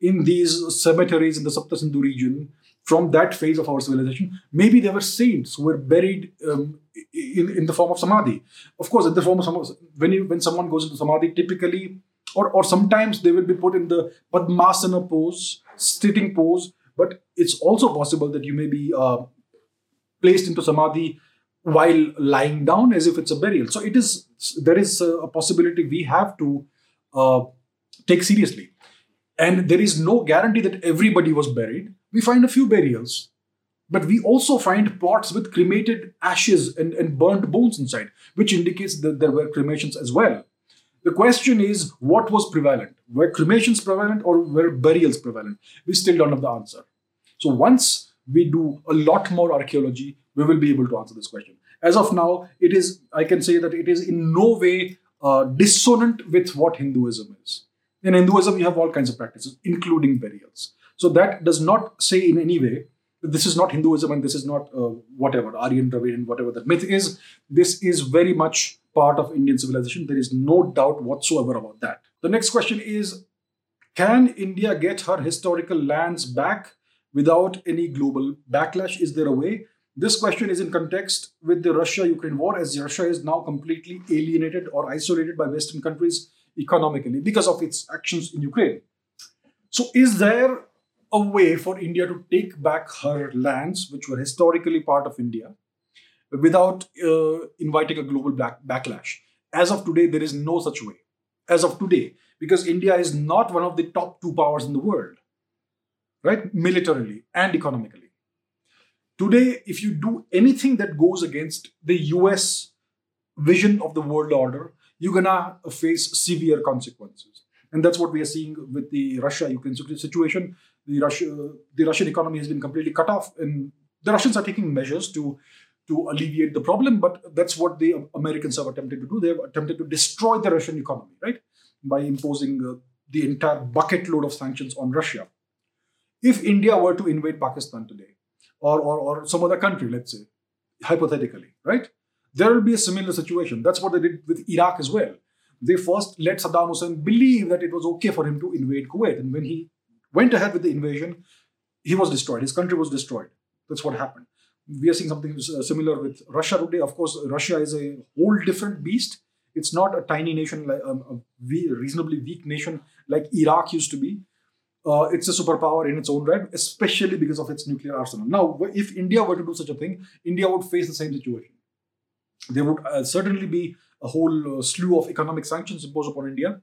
[0.01, 2.49] in these cemeteries in the Saptasindhu region
[2.90, 4.38] from that phase of our civilization.
[4.53, 6.81] Maybe they were saints who were buried um,
[7.12, 8.42] in, in the form of samadhi.
[8.79, 11.83] Of course, in the form of samadhi, when you, when someone goes into samadhi, typically,
[12.35, 16.73] or or sometimes they will be put in the padmasana pose, sitting pose.
[16.97, 19.18] But it's also possible that you may be uh,
[20.23, 21.20] placed into samadhi
[21.62, 23.68] while lying down, as if it's a burial.
[23.68, 24.27] So it is
[24.68, 26.66] there is a possibility we have to
[27.14, 27.40] uh,
[28.07, 28.71] take seriously.
[29.38, 31.95] And there is no guarantee that everybody was buried.
[32.12, 33.31] We find a few burials
[33.90, 39.01] but we also find pots with cremated ashes and, and burnt bones inside, which indicates
[39.03, 40.45] that there were cremations as well.
[41.05, 42.97] The question is what was prevalent?
[43.12, 45.59] Were cremations prevalent or were burials prevalent?
[45.87, 46.85] We still don't have the answer.
[47.38, 51.27] So once we do a lot more archaeology, we will be able to answer this
[51.27, 51.57] question.
[51.83, 55.45] As of now, it is I can say that it is in no way uh,
[55.45, 57.63] dissonant with what Hinduism is.
[58.05, 60.75] In Hinduism, you have all kinds of practices, including burials.
[60.97, 62.85] So that does not say in any way
[63.23, 66.85] this is not Hinduism and this is not uh, whatever, Aryan, Dravidian, whatever the myth
[66.85, 67.19] is.
[67.49, 70.07] This is very much part of Indian civilization.
[70.07, 72.03] There is no doubt whatsoever about that.
[72.21, 73.25] The next question is
[73.95, 76.73] Can India get her historical lands back
[77.14, 79.01] without any global backlash?
[79.01, 79.67] Is there a way?
[79.97, 84.03] This question is in context with the Russia Ukraine war, as Russia is now completely
[84.11, 88.81] alienated or isolated by Western countries economically because of its actions in Ukraine.
[89.71, 90.61] So, is there
[91.12, 95.55] a way for India to take back her lands, which were historically part of India,
[96.31, 99.19] without uh, inviting a global back- backlash.
[99.53, 100.95] As of today, there is no such way.
[101.49, 104.79] As of today, because India is not one of the top two powers in the
[104.79, 105.17] world,
[106.25, 106.53] right?
[106.53, 108.11] Militarily and economically.
[109.19, 112.73] Today, if you do anything that goes against the US
[113.38, 114.73] vision of the world order,
[115.05, 115.38] you're gonna
[115.83, 117.43] face severe consequences.
[117.73, 122.09] And that's what we are seeing with the Russia Ukraine situation the Russia, the Russian
[122.09, 125.38] economy has been completely cut off, and the Russians are taking measures to
[125.87, 127.01] to alleviate the problem.
[127.01, 129.21] But that's what the Americans have attempted to do.
[129.21, 131.40] They have attempted to destroy the Russian economy, right,
[131.83, 132.75] by imposing uh,
[133.11, 135.29] the entire bucket load of sanctions on Russia.
[136.23, 138.17] If India were to invade Pakistan today,
[138.61, 140.25] or or, or some other country, let's say,
[140.83, 141.88] hypothetically, right,
[142.35, 143.62] there will be a similar situation.
[143.62, 145.14] That's what they did with Iraq as well.
[145.62, 149.18] They first let Saddam Hussein believe that it was okay for him to invade Kuwait,
[149.18, 149.70] and when he
[150.12, 151.25] went ahead with the invasion,
[151.83, 152.42] he was destroyed.
[152.42, 153.29] His country was destroyed.
[153.68, 154.27] That's what happened.
[154.81, 156.81] We are seeing something uh, similar with Russia today.
[156.81, 159.18] Of course, Russia is a whole different beast.
[159.55, 163.97] It's not a tiny nation, like um, a reasonably weak nation like Iraq used to
[163.97, 164.20] be.
[164.87, 168.27] Uh, it's a superpower in its own right, especially because of its nuclear arsenal.
[168.27, 171.54] Now, if India were to do such a thing, India would face the same situation.
[172.48, 176.61] There would uh, certainly be a whole uh, slew of economic sanctions imposed upon India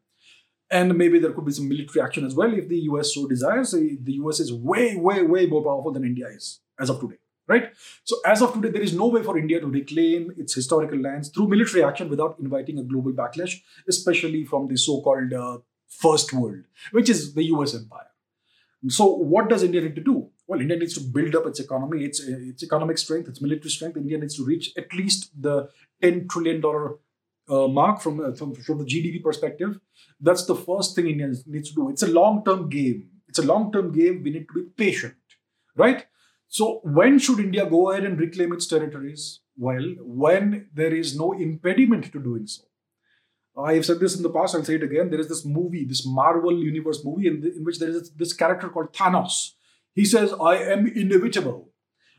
[0.71, 3.71] and maybe there could be some military action as well if the US so desires.
[3.71, 7.17] The US is way, way, way more powerful than India is as of today,
[7.47, 7.71] right?
[8.05, 11.29] So, as of today, there is no way for India to reclaim its historical lands
[11.29, 15.57] through military action without inviting a global backlash, especially from the so called uh,
[15.89, 18.07] first world, which is the US empire.
[18.87, 20.29] So, what does India need to do?
[20.51, 23.95] Well, India needs to build up its economy, its, its economic strength, its military strength.
[23.95, 25.69] India needs to reach at least the
[26.03, 26.61] $10 trillion
[27.49, 29.79] uh, mark from, uh, from, from the GDP perspective.
[30.19, 31.89] That's the first thing India needs to do.
[31.89, 33.11] It's a long term game.
[33.29, 34.23] It's a long term game.
[34.23, 35.15] We need to be patient,
[35.77, 36.05] right?
[36.49, 39.39] So when should India go ahead and reclaim its territories?
[39.57, 42.63] Well, when there is no impediment to doing so.
[43.57, 44.53] I have said this in the past.
[44.53, 45.11] I'll say it again.
[45.11, 48.33] There is this movie, this Marvel Universe movie, in, the, in which there is this
[48.33, 49.51] character called Thanos.
[49.93, 51.69] He says, "I am inevitable."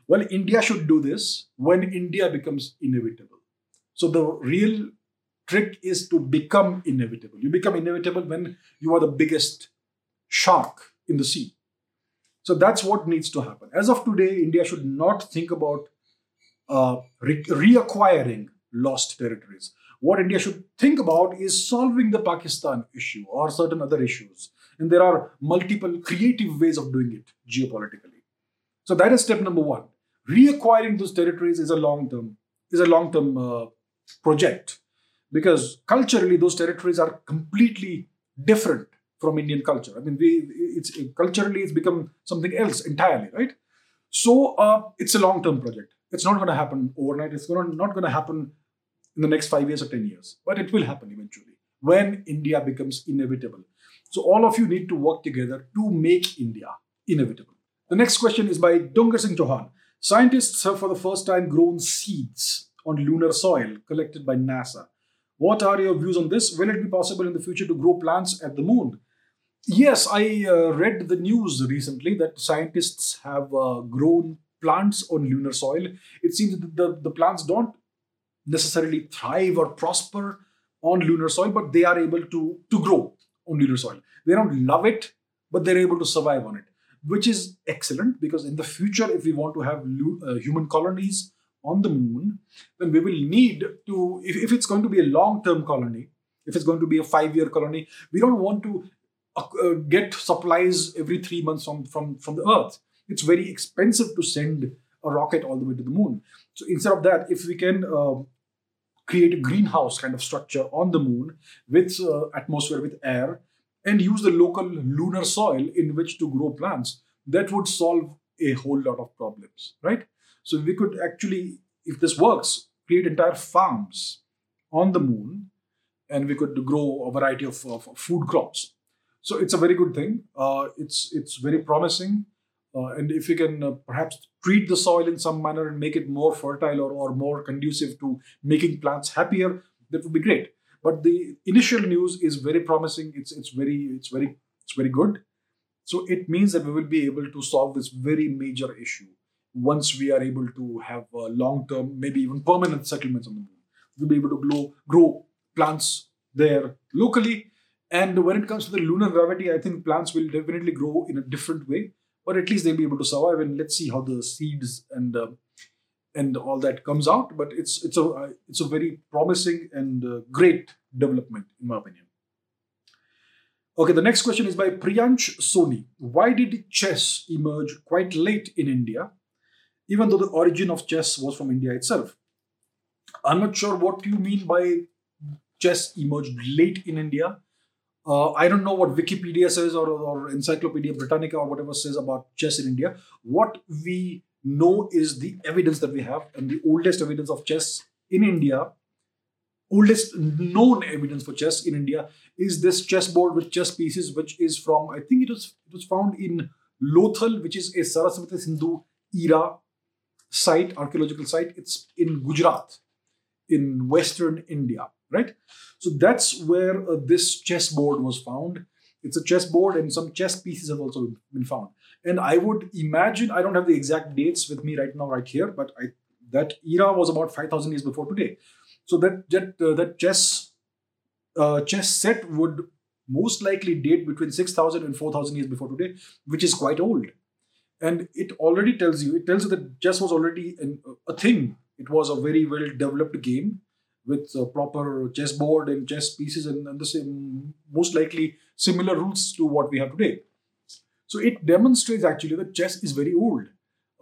[0.07, 3.39] Well, India should do this when India becomes inevitable.
[3.93, 4.89] So the real
[5.47, 7.39] trick is to become inevitable.
[7.39, 9.69] You become inevitable when you are the biggest
[10.27, 11.55] shark in the sea.
[12.43, 13.69] So that's what needs to happen.
[13.73, 15.87] As of today, India should not think about
[16.69, 19.73] uh, re- reacquiring lost territories.
[19.99, 24.49] What India should think about is solving the Pakistan issue or certain other issues.
[24.79, 28.21] And there are multiple creative ways of doing it geopolitically.
[28.83, 29.83] So that is step number one.
[30.29, 32.37] Reacquiring those territories is a long term
[32.71, 33.65] is a long term uh,
[34.23, 34.79] project
[35.31, 38.07] because culturally those territories are completely
[38.43, 38.87] different
[39.19, 39.93] from Indian culture.
[39.97, 40.29] I mean, we
[40.77, 43.53] it's culturally it's become something else entirely, right?
[44.09, 45.95] So uh, it's a long-term project.
[46.11, 47.33] It's not going to happen overnight.
[47.33, 48.51] It's gonna, not going to happen
[49.15, 52.61] in the next five years or ten years, but it will happen eventually when India
[52.61, 53.63] becomes inevitable.
[54.13, 56.67] So all of you need to work together to make India
[57.07, 57.55] inevitable.
[57.89, 59.71] The next question is by Dungar Singh Chauhan.
[59.99, 64.85] Scientists have for the first time grown seeds on lunar soil collected by NASA.
[65.37, 66.55] What are your views on this?
[66.55, 68.99] Will it be possible in the future to grow plants at the moon?
[69.65, 75.53] Yes, I uh, read the news recently that scientists have uh, grown plants on lunar
[75.53, 75.87] soil.
[76.21, 77.73] It seems that the, the plants don't
[78.45, 80.45] necessarily thrive or prosper
[80.83, 83.12] on lunar soil, but they are able to, to grow
[83.47, 83.99] on lunar soil.
[84.25, 85.13] They don't love it,
[85.51, 86.65] but they're able to survive on it,
[87.05, 89.83] which is excellent because in the future, if we want to have
[90.27, 91.31] uh, human colonies
[91.63, 92.39] on the moon,
[92.79, 96.07] then we will need to, if, if it's going to be a long term colony,
[96.45, 98.83] if it's going to be a five year colony, we don't want to
[99.35, 102.79] uh, get supplies every three months from, from, from the Earth.
[103.07, 104.71] It's very expensive to send
[105.03, 106.21] a rocket all the way to the moon.
[106.53, 108.23] So instead of that, if we can uh,
[109.05, 111.37] create a greenhouse kind of structure on the moon
[111.69, 113.41] with uh, atmosphere, with air,
[113.85, 118.53] and use the local lunar soil in which to grow plants, that would solve a
[118.53, 120.05] whole lot of problems, right?
[120.43, 124.21] So we could actually, if this works, create entire farms
[124.71, 125.51] on the moon,
[126.09, 128.73] and we could grow a variety of, of food crops.
[129.21, 130.23] So it's a very good thing.
[130.35, 132.25] Uh, it's it's very promising,
[132.75, 135.95] uh, and if we can uh, perhaps treat the soil in some manner and make
[135.95, 140.49] it more fertile or, or more conducive to making plants happier, that would be great.
[140.83, 143.13] But the initial news is very promising.
[143.15, 145.21] It's it's very it's very it's very good.
[145.85, 149.11] So it means that we will be able to solve this very major issue
[149.53, 153.49] once we are able to have long-term, maybe even permanent settlements on the moon.
[153.97, 157.51] We'll be able to grow, grow plants there locally.
[157.91, 161.17] And when it comes to the lunar gravity, I think plants will definitely grow in
[161.17, 161.91] a different way,
[162.25, 163.39] but at least they'll be able to survive.
[163.39, 165.27] And let's see how the seeds and uh,
[166.15, 167.35] and all that comes out.
[167.35, 171.77] But it's it's a uh, it's a very promising and uh, great development in my
[171.77, 172.05] opinion.
[173.75, 175.85] Okay, the next question is by Priyansh Soni.
[175.97, 179.09] Why did chess emerge quite late in India,
[179.89, 182.15] even though the origin of chess was from India itself?
[183.25, 184.81] I'm not sure what you mean by
[185.59, 187.37] chess emerged late in India.
[188.05, 192.35] Uh, I don't know what Wikipedia says or, or Encyclopedia Britannica or whatever says about
[192.35, 192.97] chess in India.
[193.23, 197.83] What we know is the evidence that we have, and the oldest evidence of chess
[198.11, 198.71] in India,
[199.71, 204.57] oldest known evidence for chess in India is this chessboard with chess pieces, which is
[204.57, 206.49] from I think it was it was found in
[206.81, 209.57] Lothal, which is a Saraswati Sindhu era
[210.29, 211.53] site, archaeological site.
[211.55, 212.79] It's in Gujarat,
[213.47, 215.35] in western India, right?
[215.79, 218.65] So that's where uh, this chessboard was found.
[219.03, 221.69] It's a chessboard, and some chess pieces have also been found.
[222.05, 225.27] And I would imagine I don't have the exact dates with me right now, right
[225.27, 225.87] here, but I
[226.31, 228.37] that era was about five thousand years before today.
[228.85, 230.51] So that that uh, that chess
[231.37, 232.67] uh, chess set would
[233.07, 235.95] most likely date between 6000 and 4000 years before today
[236.25, 237.07] which is quite old
[237.81, 241.57] and it already tells you it tells you that chess was already an, a thing
[241.77, 243.59] it was a very well developed game
[244.05, 249.33] with a proper chessboard and chess pieces and, and the same most likely similar rules
[249.33, 250.19] to what we have today
[251.07, 253.43] so it demonstrates actually that chess is very old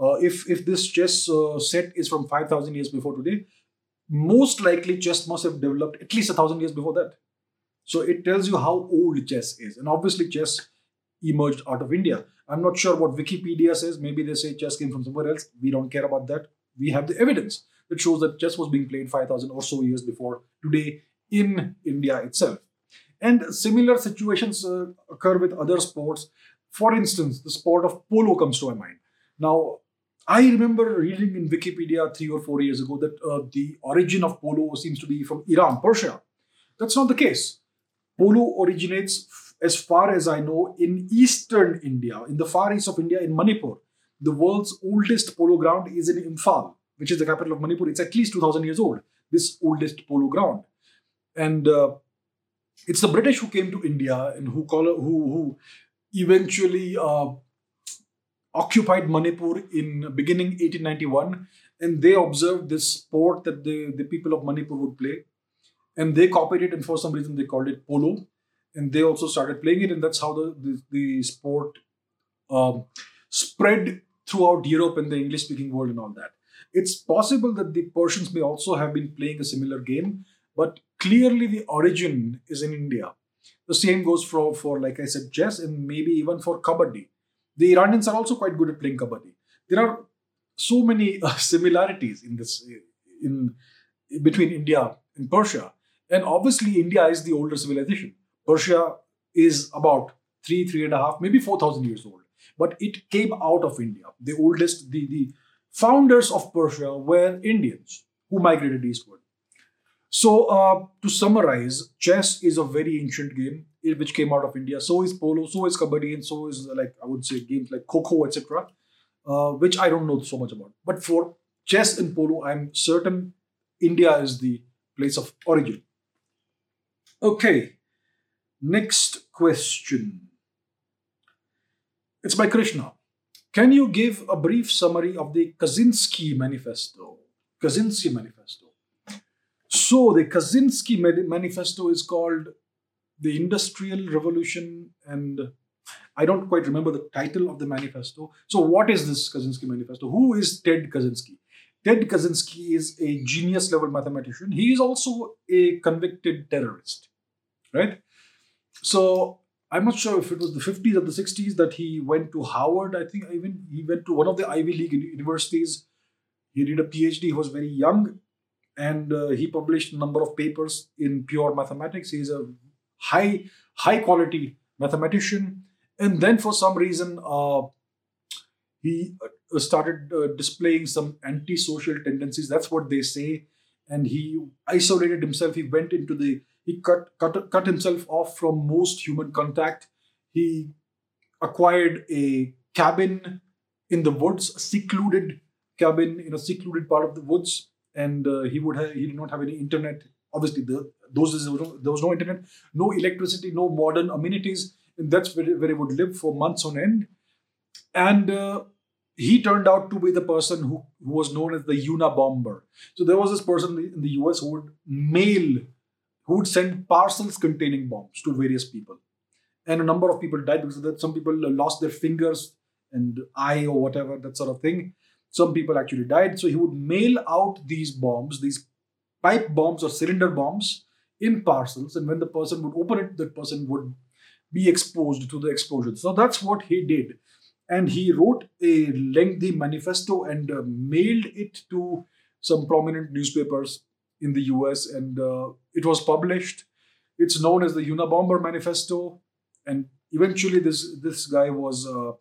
[0.02, 3.46] uh, if if this chess uh, set is from 5000 years before today
[4.10, 7.14] most likely chess must have developed at least a thousand years before that
[7.84, 9.78] so it tells you how old chess is.
[9.78, 10.60] And obviously, chess
[11.22, 12.26] emerged out of India.
[12.48, 14.00] I'm not sure what Wikipedia says.
[14.00, 15.46] Maybe they say chess came from somewhere else.
[15.62, 16.48] We don't care about that.
[16.78, 20.02] We have the evidence that shows that chess was being played 5,000 or so years
[20.02, 22.58] before today in India itself.
[23.20, 26.30] And similar situations uh, occur with other sports.
[26.72, 28.98] For instance, the sport of polo comes to my mind.
[29.38, 29.80] Now,
[30.26, 34.40] I remember reading in Wikipedia three or four years ago that uh, the origin of
[34.40, 36.22] polo seems to be from Iran, Persia.
[36.80, 37.60] That's not the case.
[38.18, 39.28] Polo originates,
[39.62, 43.36] as far as I know, in eastern India, in the far east of India, in
[43.36, 43.74] Manipur.
[44.22, 47.90] The world's oldest polo ground is in Imphal, which is the capital of Manipur.
[47.90, 49.00] It's at least 2,000 years old,
[49.32, 50.64] this oldest polo ground.
[51.36, 51.96] And uh,
[52.88, 55.58] it's the British who came to India and who, call, who, who
[56.14, 57.32] eventually uh,
[58.54, 61.48] occupied Manipur in beginning 1891.
[61.80, 65.26] And they observed this sport that the, the people of Manipur would play
[65.98, 68.28] and they copied it and for some reason they called it polo
[68.76, 71.80] and they also started playing it and that's how the, the, the sport
[72.50, 72.86] um,
[73.30, 76.32] spread throughout europe and the english speaking world and all that
[76.74, 80.24] it's possible that the persians may also have been playing a similar game
[80.55, 83.11] but clearly the origin is in india
[83.67, 87.07] the same goes for, for like i said chess and maybe even for kabaddi
[87.57, 89.34] the iranians are also quite good at playing kabaddi
[89.69, 89.99] there are
[90.55, 92.63] so many uh, similarities in this
[93.22, 93.55] in
[94.30, 94.82] between india
[95.17, 95.72] and persia
[96.11, 98.13] and obviously, India is the older civilization.
[98.45, 98.95] Persia
[99.34, 100.11] is about
[100.45, 102.22] three, three and a half, maybe 4,000 years old.
[102.57, 104.03] But it came out of India.
[104.19, 105.34] The oldest, the, the
[105.72, 109.19] founders of Persia were Indians who migrated eastward.
[110.09, 113.65] So, uh, to summarize, chess is a very ancient game.
[113.84, 114.80] which came out of India.
[114.80, 117.86] So is polo, so is kabaddi, and so is like I would say games like
[117.88, 118.67] kho etc.,
[119.26, 120.72] uh, which I don't know so much about.
[120.86, 123.34] But for chess and polo, I'm certain
[123.82, 124.61] India is the
[124.97, 125.82] place of origin.
[127.24, 127.78] Okay,
[128.61, 130.30] next question.
[132.24, 132.93] It's by Krishna.
[133.54, 137.18] Can you give a brief summary of the Kaczynski Manifesto?
[137.62, 138.68] Kaczynski Manifesto.
[139.68, 140.97] So, the Kaczynski
[141.28, 142.47] Manifesto is called
[143.20, 145.52] The Industrial Revolution, and
[146.16, 148.32] I don't quite remember the title of the manifesto.
[148.47, 150.10] So, what is this Kaczynski Manifesto?
[150.10, 151.38] Who is Ted Kaczynski?
[151.84, 154.52] Ted Kaczynski is a genius level mathematician.
[154.54, 157.10] He is also a convicted terrorist,
[157.74, 157.99] right?
[158.82, 159.41] So,
[159.72, 162.43] I'm not sure if it was the 50s or the 60s that he went to
[162.43, 162.95] Harvard.
[162.95, 165.86] I think even he went to one of the Ivy League universities.
[166.53, 167.22] He did a PhD.
[167.22, 168.19] He was very young,
[168.78, 172.11] and uh, he published a number of papers in pure mathematics.
[172.11, 172.47] He's a
[172.97, 173.45] high
[173.76, 175.63] high quality mathematician.
[175.97, 177.61] And then for some reason, uh,
[178.82, 182.49] he uh, started uh, displaying some antisocial tendencies.
[182.49, 183.45] That's what they say.
[183.88, 185.55] And he isolated himself.
[185.55, 186.41] He went into the
[186.72, 189.88] he cut, cut, cut himself off from most human contact.
[190.32, 190.69] He
[191.41, 193.41] acquired a cabin
[193.89, 195.39] in the woods, a secluded
[195.78, 199.32] cabin in a secluded part of the woods, and uh, he would he did not
[199.32, 200.03] have any internet.
[200.34, 202.43] Obviously, the, those days there was, no, there was no internet,
[202.74, 206.78] no electricity, no modern amenities, and that's where, where he would live for months on
[206.80, 207.07] end.
[207.93, 208.63] And uh,
[209.17, 212.61] he turned out to be the person who, who was known as the Unabomber.
[212.95, 215.57] So there was this person in the US who would mail
[216.32, 218.98] who would send parcels containing bombs to various people.
[219.68, 221.02] And a number of people died because of that.
[221.02, 222.56] Some people lost their fingers
[222.94, 224.94] and eye or whatever, that sort of thing.
[225.30, 226.40] Some people actually died.
[226.40, 228.66] So he would mail out these bombs, these
[229.22, 230.86] pipe bombs or cylinder bombs
[231.20, 231.98] in parcels.
[231.98, 233.94] And when the person would open it, that person would
[234.54, 235.98] be exposed to the explosion.
[235.98, 237.18] So that's what he did.
[237.68, 242.06] And he wrote a lengthy manifesto and uh, mailed it to
[242.40, 243.84] some prominent newspapers
[244.22, 246.65] in the US, and uh, it was published.
[247.17, 249.22] It's known as the Unabomber Manifesto,
[249.65, 252.13] and eventually this this guy was uh,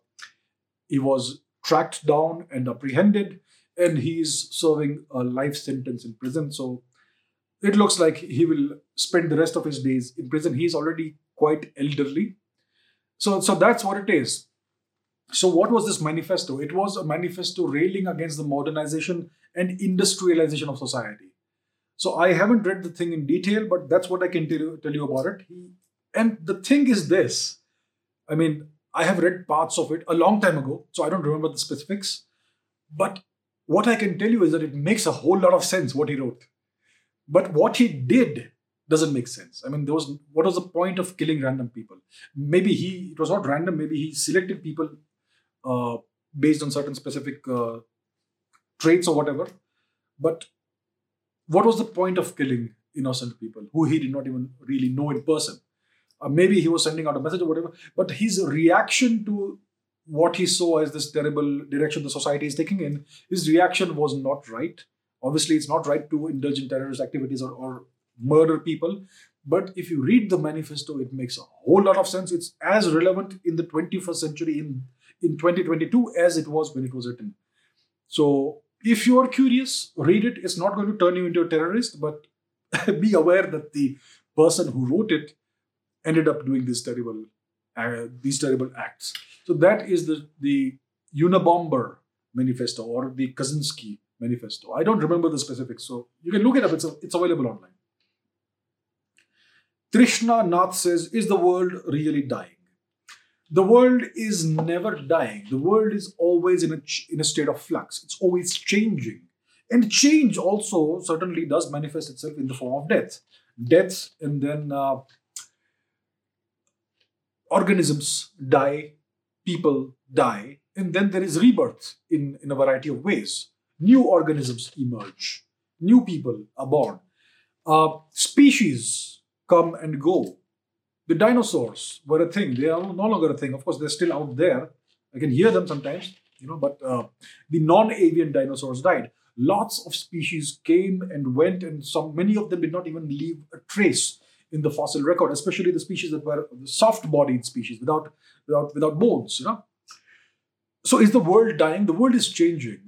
[0.87, 3.39] he was tracked down and apprehended,
[3.77, 6.51] and he's serving a life sentence in prison.
[6.51, 6.83] So
[7.61, 10.55] it looks like he will spend the rest of his days in prison.
[10.55, 12.35] He's already quite elderly.
[13.17, 14.47] So, so that's what it is.
[15.31, 16.59] So, what was this manifesto?
[16.59, 21.30] It was a manifesto railing against the modernization and industrialization of society.
[22.01, 24.79] So I haven't read the thing in detail, but that's what I can tell you,
[24.81, 25.45] tell you about it.
[26.15, 27.59] And the thing is this
[28.27, 31.21] I mean, I have read parts of it a long time ago, so I don't
[31.21, 32.25] remember the specifics.
[33.01, 33.19] But
[33.67, 36.09] what I can tell you is that it makes a whole lot of sense what
[36.09, 36.45] he wrote.
[37.27, 38.51] But what he did
[38.89, 39.61] doesn't make sense.
[39.63, 41.97] I mean, there was what was the point of killing random people?
[42.35, 43.77] Maybe he it was not random.
[43.77, 44.89] Maybe he selected people
[45.63, 45.97] uh,
[46.47, 47.77] based on certain specific uh,
[48.79, 49.47] traits or whatever.
[50.19, 50.45] But
[51.47, 55.09] what was the point of killing innocent people who he did not even really know
[55.11, 55.59] in person?
[56.21, 59.59] Uh, maybe he was sending out a message or whatever, but his reaction to
[60.05, 64.15] what he saw as this terrible direction the society is taking in, his reaction was
[64.15, 64.83] not right.
[65.23, 67.83] Obviously, it's not right to indulge in terrorist activities or, or
[68.19, 69.05] murder people.
[69.45, 72.31] But if you read the manifesto, it makes a whole lot of sense.
[72.31, 74.83] It's as relevant in the 21st century in,
[75.21, 77.35] in 2022 as it was when it was written.
[78.07, 80.37] So if you are curious, read it.
[80.43, 82.27] It's not going to turn you into a terrorist, but
[82.99, 83.97] be aware that the
[84.35, 85.35] person who wrote it
[86.05, 87.25] ended up doing this terrible,
[87.77, 89.13] uh, these terrible acts.
[89.45, 90.77] So that is the the
[91.15, 91.97] Unabomber
[92.33, 94.73] manifesto or the Kaczynski manifesto.
[94.73, 96.71] I don't remember the specifics, so you can look it up.
[96.71, 97.71] It's a, it's available online.
[99.93, 102.60] Trishna Nath says, "Is the world really dying?"
[103.51, 105.45] The world is never dying.
[105.49, 108.01] The world is always in a, in a state of flux.
[108.03, 109.23] It's always changing.
[109.69, 113.19] And change also certainly does manifest itself in the form of death.
[113.61, 115.01] Death, and then uh,
[117.49, 118.93] organisms die,
[119.45, 123.49] people die, and then there is rebirth in, in a variety of ways.
[123.79, 125.45] New organisms emerge,
[125.79, 126.99] new people are born,
[127.65, 130.37] uh, species come and go
[131.11, 132.55] the dinosaurs were a thing.
[132.55, 133.53] They are no longer a thing.
[133.53, 134.69] Of course, they're still out there.
[135.13, 137.03] I can hear them sometimes, you know, but uh,
[137.49, 139.11] the non-avian dinosaurs died.
[139.37, 143.39] Lots of species came and went, and some many of them did not even leave
[143.53, 144.19] a trace
[144.53, 148.13] in the fossil record, especially the species that were soft-bodied species without,
[148.47, 149.65] without, without bones, you know.
[150.85, 151.87] So is the world dying?
[151.87, 152.79] The world is changing.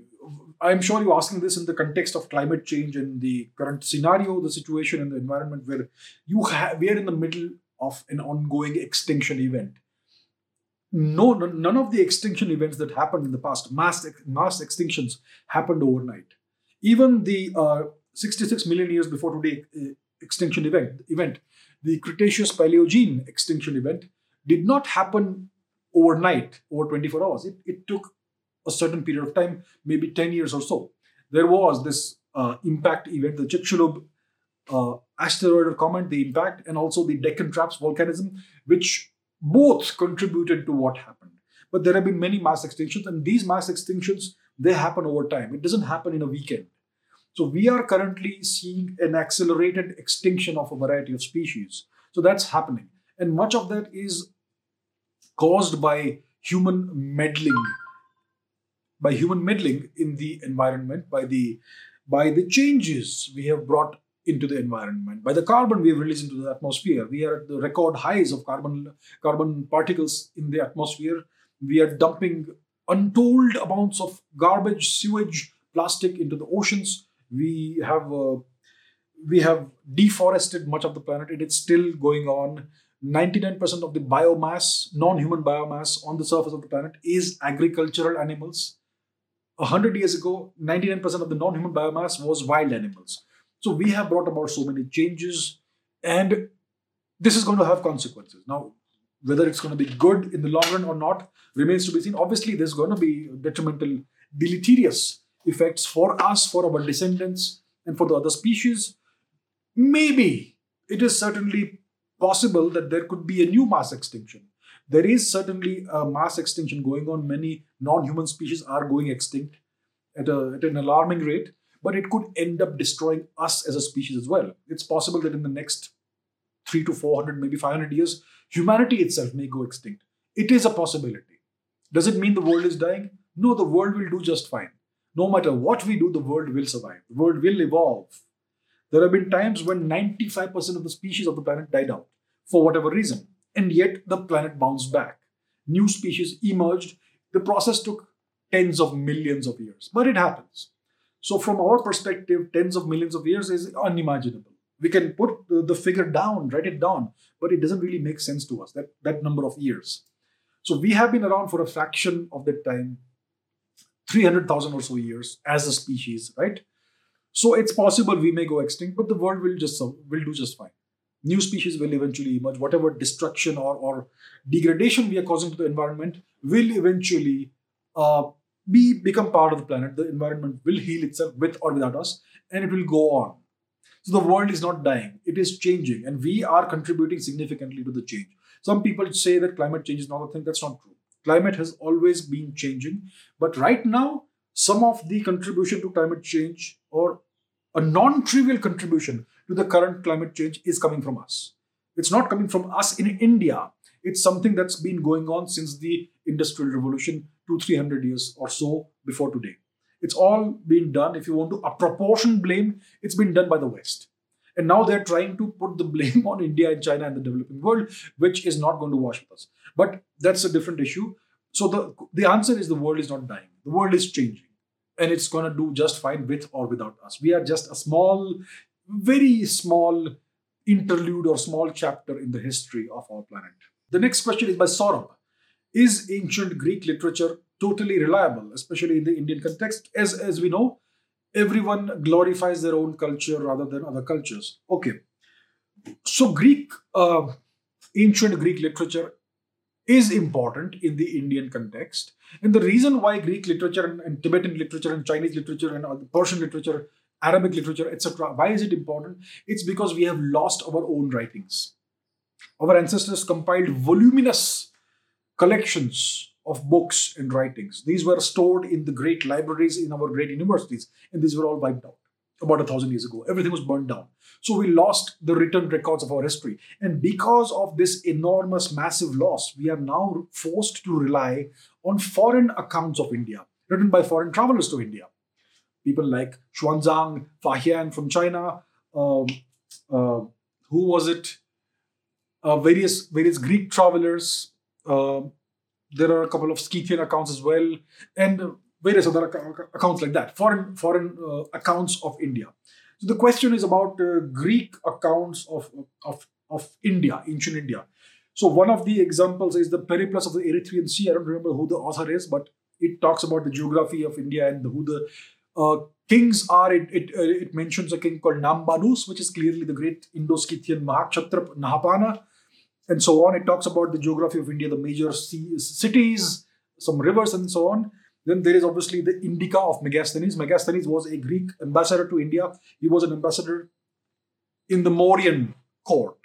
[0.62, 4.40] I'm sure you're asking this in the context of climate change and the current scenario,
[4.40, 5.90] the situation and the environment where
[6.26, 7.50] you have, we are in the middle
[7.88, 9.74] of an ongoing extinction event.
[10.92, 15.18] No, none of the extinction events that happened in the past, mass mass extinctions,
[15.48, 16.36] happened overnight.
[16.82, 21.40] Even the uh, 66 million years before today uh, extinction event, event,
[21.82, 24.06] the Cretaceous Paleogene extinction event,
[24.46, 25.50] did not happen
[25.96, 27.46] overnight, over 24 hours.
[27.46, 28.14] It, it took
[28.68, 30.92] a certain period of time, maybe 10 years or so.
[31.32, 34.04] There was this uh, impact event, the Chicxulub
[34.70, 39.12] uh, asteroid comet, the impact, and also the Deccan Traps volcanism, which
[39.42, 41.32] both contributed to what happened.
[41.72, 45.56] But there have been many mass extinctions, and these mass extinctions they happen over time.
[45.56, 46.68] It doesn't happen in a weekend.
[47.36, 51.86] So we are currently seeing an accelerated extinction of a variety of species.
[52.12, 54.30] So that's happening, and much of that is
[55.36, 57.64] caused by human meddling
[59.04, 61.60] by human meddling in the environment by the
[62.08, 65.24] by the changes we have brought into the environment.
[65.24, 67.08] By the carbon we have released into the atmosphere.
[67.10, 71.24] We are at the record highs of carbon carbon particles in the atmosphere.
[71.66, 72.48] We are dumping
[72.88, 77.08] untold amounts of garbage sewage plastic into the oceans.
[77.32, 78.38] We have uh,
[79.28, 81.30] we have deforested much of the planet.
[81.30, 82.68] And it is still going on.
[83.06, 88.18] 99% of the biomass, non human biomass on the surface of the planet is agricultural
[88.18, 88.78] animals.
[89.58, 93.24] 100 years ago, 99% of the non human biomass was wild animals.
[93.64, 95.60] So we have brought about so many changes,
[96.04, 96.50] and
[97.18, 98.44] this is going to have consequences.
[98.46, 98.74] Now,
[99.22, 102.02] whether it's going to be good in the long run or not remains to be
[102.02, 102.14] seen.
[102.16, 104.02] Obviously, there's going to be detrimental,
[104.38, 108.98] deleterious effects for us, for our descendants, and for the other species.
[109.78, 110.58] Maybe
[110.90, 111.80] it is certainly
[112.20, 114.48] possible that there could be a new mass extinction.
[114.90, 117.28] There is certainly a mass extinction going on.
[117.28, 119.56] Many non human species are going extinct
[120.18, 121.54] at, a, at an alarming rate,
[121.84, 124.54] but it could end up destroying us as a species as well.
[124.68, 125.90] It's possible that in the next
[126.68, 130.04] three to 400, maybe 500 years, humanity itself may go extinct.
[130.36, 131.40] It is a possibility.
[131.92, 133.12] Does it mean the world is dying?
[133.36, 134.72] No, the world will do just fine.
[135.16, 137.02] No matter what we do, the world will survive.
[137.10, 138.08] The world will evolve.
[138.92, 142.08] There have been times when 95% of the species of the planet died out
[142.50, 143.28] for whatever reason.
[143.56, 145.20] And yet the planet bounced back.
[145.68, 146.98] New species emerged.
[147.32, 148.08] The process took
[148.52, 150.70] tens of millions of years, but it happens.
[151.24, 154.52] So, from our perspective, tens of millions of years is unimaginable.
[154.82, 158.46] We can put the figure down, write it down, but it doesn't really make sense
[158.48, 160.04] to us, that, that number of years.
[160.64, 162.98] So, we have been around for a fraction of that time,
[164.12, 166.60] 300,000 or so years as a species, right?
[167.32, 170.58] So, it's possible we may go extinct, but the world will just will do just
[170.58, 170.72] fine
[171.24, 172.58] new species will eventually emerge.
[172.58, 174.08] Whatever destruction or, or
[174.50, 177.52] degradation we are causing to the environment will eventually
[177.96, 178.24] uh,
[178.70, 179.96] be become part of the planet.
[179.96, 183.36] The environment will heal itself with or without us, and it will go on.
[184.04, 187.92] So the world is not dying; it is changing, and we are contributing significantly to
[187.92, 188.28] the change.
[188.62, 190.44] Some people say that climate change is not a thing.
[190.44, 190.96] That's not true.
[191.24, 193.04] Climate has always been changing,
[193.40, 197.22] but right now, some of the contribution to climate change or
[197.76, 201.54] a non-trivial contribution to the current climate change is coming from us.
[201.96, 203.72] It's not coming from us in India.
[204.04, 208.50] It's something that's been going on since the Industrial Revolution, two, three hundred years or
[208.50, 209.56] so before today.
[210.02, 211.16] It's all been done.
[211.16, 214.08] If you want to apportion blame, it's been done by the West.
[214.56, 217.62] And now they're trying to put the blame on India and China and the developing
[217.62, 219.48] world, which is not going to wash with us.
[219.76, 221.16] But that's a different issue.
[221.54, 223.50] So the, the answer is the world is not dying.
[223.64, 224.46] The world is changing.
[225.00, 227.20] And it's going to do just fine with or without us.
[227.22, 228.36] We are just a small
[228.88, 230.10] very small
[230.66, 233.52] interlude or small chapter in the history of our planet.
[233.90, 235.10] The next question is by Saurabh.
[235.74, 239.90] Is ancient Greek literature totally reliable, especially in the Indian context?
[239.96, 240.80] As, as we know,
[241.34, 244.60] everyone glorifies their own culture rather than other cultures.
[244.70, 245.00] Okay.
[246.06, 247.28] So, Greek, uh,
[247.96, 249.14] ancient Greek literature
[249.86, 252.14] is important in the Indian context.
[252.42, 256.40] And the reason why Greek literature and, and Tibetan literature and Chinese literature and Persian
[256.40, 256.88] literature
[257.24, 258.34] Arabic literature, etc.
[258.34, 259.18] Why is it important?
[259.48, 261.74] It's because we have lost our own writings.
[262.60, 264.72] Our ancestors compiled voluminous
[265.44, 267.84] collections of books and writings.
[267.86, 271.60] These were stored in the great libraries in our great universities, and these were all
[271.60, 271.98] wiped out
[272.42, 273.24] about a thousand years ago.
[273.30, 274.08] Everything was burned down.
[274.42, 276.58] So we lost the written records of our history.
[276.82, 281.48] And because of this enormous, massive loss, we are now forced to rely
[281.84, 285.06] on foreign accounts of India, written by foreign travelers to India
[285.84, 288.64] people like Xuanzang, Fahian from China.
[288.96, 289.28] Um,
[289.92, 290.22] uh,
[290.70, 291.38] who was it?
[292.42, 294.52] Uh, various various Greek travelers.
[294.86, 295.22] Uh,
[295.92, 297.76] there are a couple of Scythian accounts as well,
[298.18, 298.42] and
[298.82, 299.26] various other
[299.74, 300.36] accounts like that.
[300.36, 302.48] Foreign foreign uh, accounts of India.
[303.00, 305.70] So the question is about uh, Greek accounts of
[306.04, 307.86] of of India, ancient India.
[308.34, 311.10] So one of the examples is the Periplus of the Erythraean Sea.
[311.10, 314.48] I don't remember who the author is, but it talks about the geography of India
[314.48, 315.08] and who the
[315.56, 316.74] uh, kings are.
[316.74, 320.86] It it, uh, it, mentions a king called Nambanus, which is clearly the great Indo-Scythian
[320.86, 322.24] Mahakshatrap Nahapana,
[322.88, 323.36] and so on.
[323.36, 326.46] It talks about the geography of India, the major cities,
[326.80, 327.92] some rivers, and so on.
[328.26, 330.38] Then there is obviously the Indica of Megasthenes.
[330.38, 332.52] Megasthenes was a Greek ambassador to India.
[332.80, 333.70] He was an ambassador
[334.70, 335.54] in the Mauryan
[335.86, 336.16] court.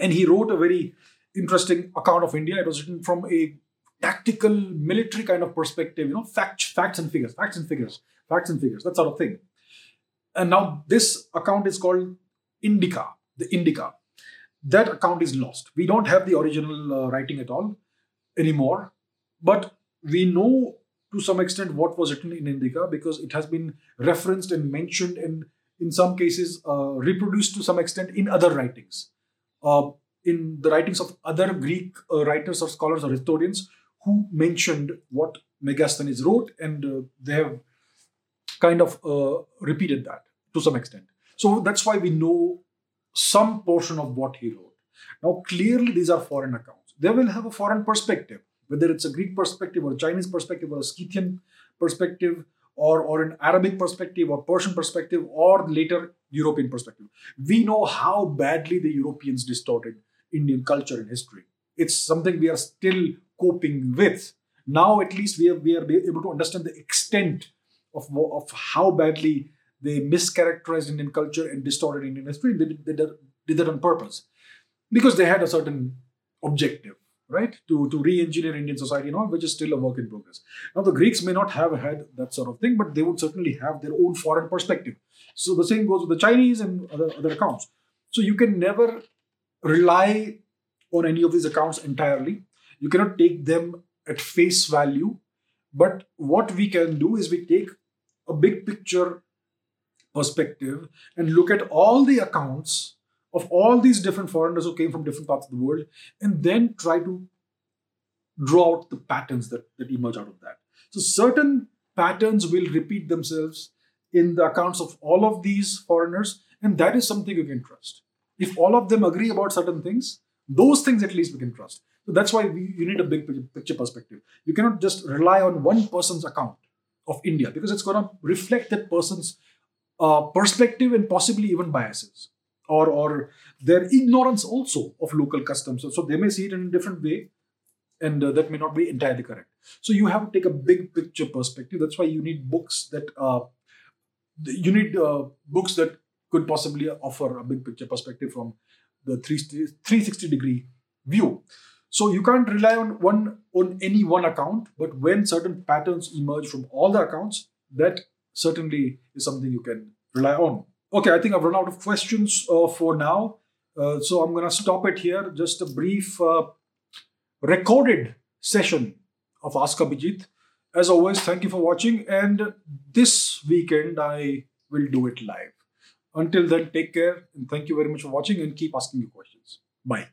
[0.00, 0.94] And he wrote a very
[1.36, 2.56] interesting account of India.
[2.58, 3.54] It was written from a
[4.00, 8.50] tactical military kind of perspective, you know, facts, facts and figures, facts and figures, facts
[8.50, 9.38] and figures, that sort of thing.
[10.34, 12.16] And now this account is called
[12.60, 13.94] Indica, the Indica.
[14.64, 15.70] That account is lost.
[15.76, 17.78] We don't have the original uh, writing at all
[18.38, 18.92] anymore.
[19.42, 20.76] But we know
[21.12, 25.18] to some extent what was written in Indica because it has been referenced and mentioned
[25.18, 25.44] and
[25.80, 29.10] in some cases uh, reproduced to some extent in other writings.
[29.62, 29.90] Uh,
[30.24, 33.68] in the writings of other Greek uh, writers or scholars or historians
[34.04, 37.58] who mentioned what Megasthenes wrote, and uh, they have
[38.60, 41.04] kind of uh, repeated that to some extent.
[41.36, 42.62] So that's why we know
[43.12, 44.74] some portion of what he wrote.
[45.22, 46.94] Now, clearly, these are foreign accounts.
[46.98, 48.40] They will have a foreign perspective
[48.72, 51.40] whether it's a Greek perspective or a Chinese perspective or a Scythian
[51.78, 52.44] perspective
[52.74, 57.06] or, or an Arabic perspective or Persian perspective or later European perspective.
[57.46, 59.96] We know how badly the Europeans distorted
[60.32, 61.42] Indian culture and history.
[61.76, 63.08] It's something we are still
[63.38, 64.32] coping with.
[64.66, 67.48] Now, at least, we are, we are able to understand the extent
[67.94, 69.50] of, of how badly
[69.82, 72.56] they mischaracterized Indian culture and distorted Indian history.
[72.56, 73.06] They, they, they
[73.46, 74.26] did that on purpose
[74.90, 75.96] because they had a certain
[76.44, 76.94] objective
[77.32, 77.56] right?
[77.68, 80.40] To, to re-engineer Indian society and all, which is still a work in progress.
[80.76, 83.58] Now, the Greeks may not have had that sort of thing, but they would certainly
[83.60, 84.96] have their own foreign perspective.
[85.34, 87.68] So the same goes with the Chinese and other, other accounts.
[88.10, 89.02] So you can never
[89.62, 90.38] rely
[90.92, 92.42] on any of these accounts entirely.
[92.78, 95.16] You cannot take them at face value.
[95.72, 97.70] But what we can do is we take
[98.28, 99.22] a big picture
[100.14, 102.96] perspective and look at all the accounts
[103.34, 105.84] of all these different foreigners who came from different parts of the world
[106.20, 107.26] and then try to
[108.44, 110.58] draw out the patterns that, that emerge out of that.
[110.90, 113.70] So certain patterns will repeat themselves
[114.12, 118.02] in the accounts of all of these foreigners, and that is something you can trust.
[118.38, 121.82] If all of them agree about certain things, those things at least we can trust.
[122.04, 124.20] So that's why we, you need a big picture perspective.
[124.44, 126.56] You cannot just rely on one person's account
[127.06, 129.38] of India because it's going to reflect that person's
[130.00, 132.28] uh, perspective and possibly even biases
[132.68, 133.30] or or
[133.60, 135.82] their ignorance also of local customs.
[135.82, 137.30] So, so they may see it in a different way,
[138.00, 139.48] and uh, that may not be entirely correct.
[139.80, 141.80] So you have to take a big picture perspective.
[141.80, 143.40] That's why you need books that uh,
[144.44, 145.98] you need uh, books that
[146.30, 148.54] could possibly offer a big picture perspective from
[149.04, 150.66] the 360 degree
[151.06, 151.42] view.
[151.90, 156.48] So you can't rely on one on any one account, but when certain patterns emerge
[156.48, 158.00] from all the accounts, that
[158.32, 160.64] certainly is something you can rely on.
[160.92, 163.38] Okay, I think I've run out of questions uh, for now.
[163.78, 165.30] Uh, so I'm going to stop it here.
[165.30, 166.46] Just a brief uh,
[167.40, 168.96] recorded session
[169.42, 170.26] of Ask Abhijit.
[170.74, 172.04] As always, thank you for watching.
[172.08, 172.54] And
[172.92, 175.52] this weekend, I will do it live.
[176.14, 177.28] Until then, take care.
[177.34, 179.60] And thank you very much for watching and keep asking your questions.
[179.84, 180.08] Bye.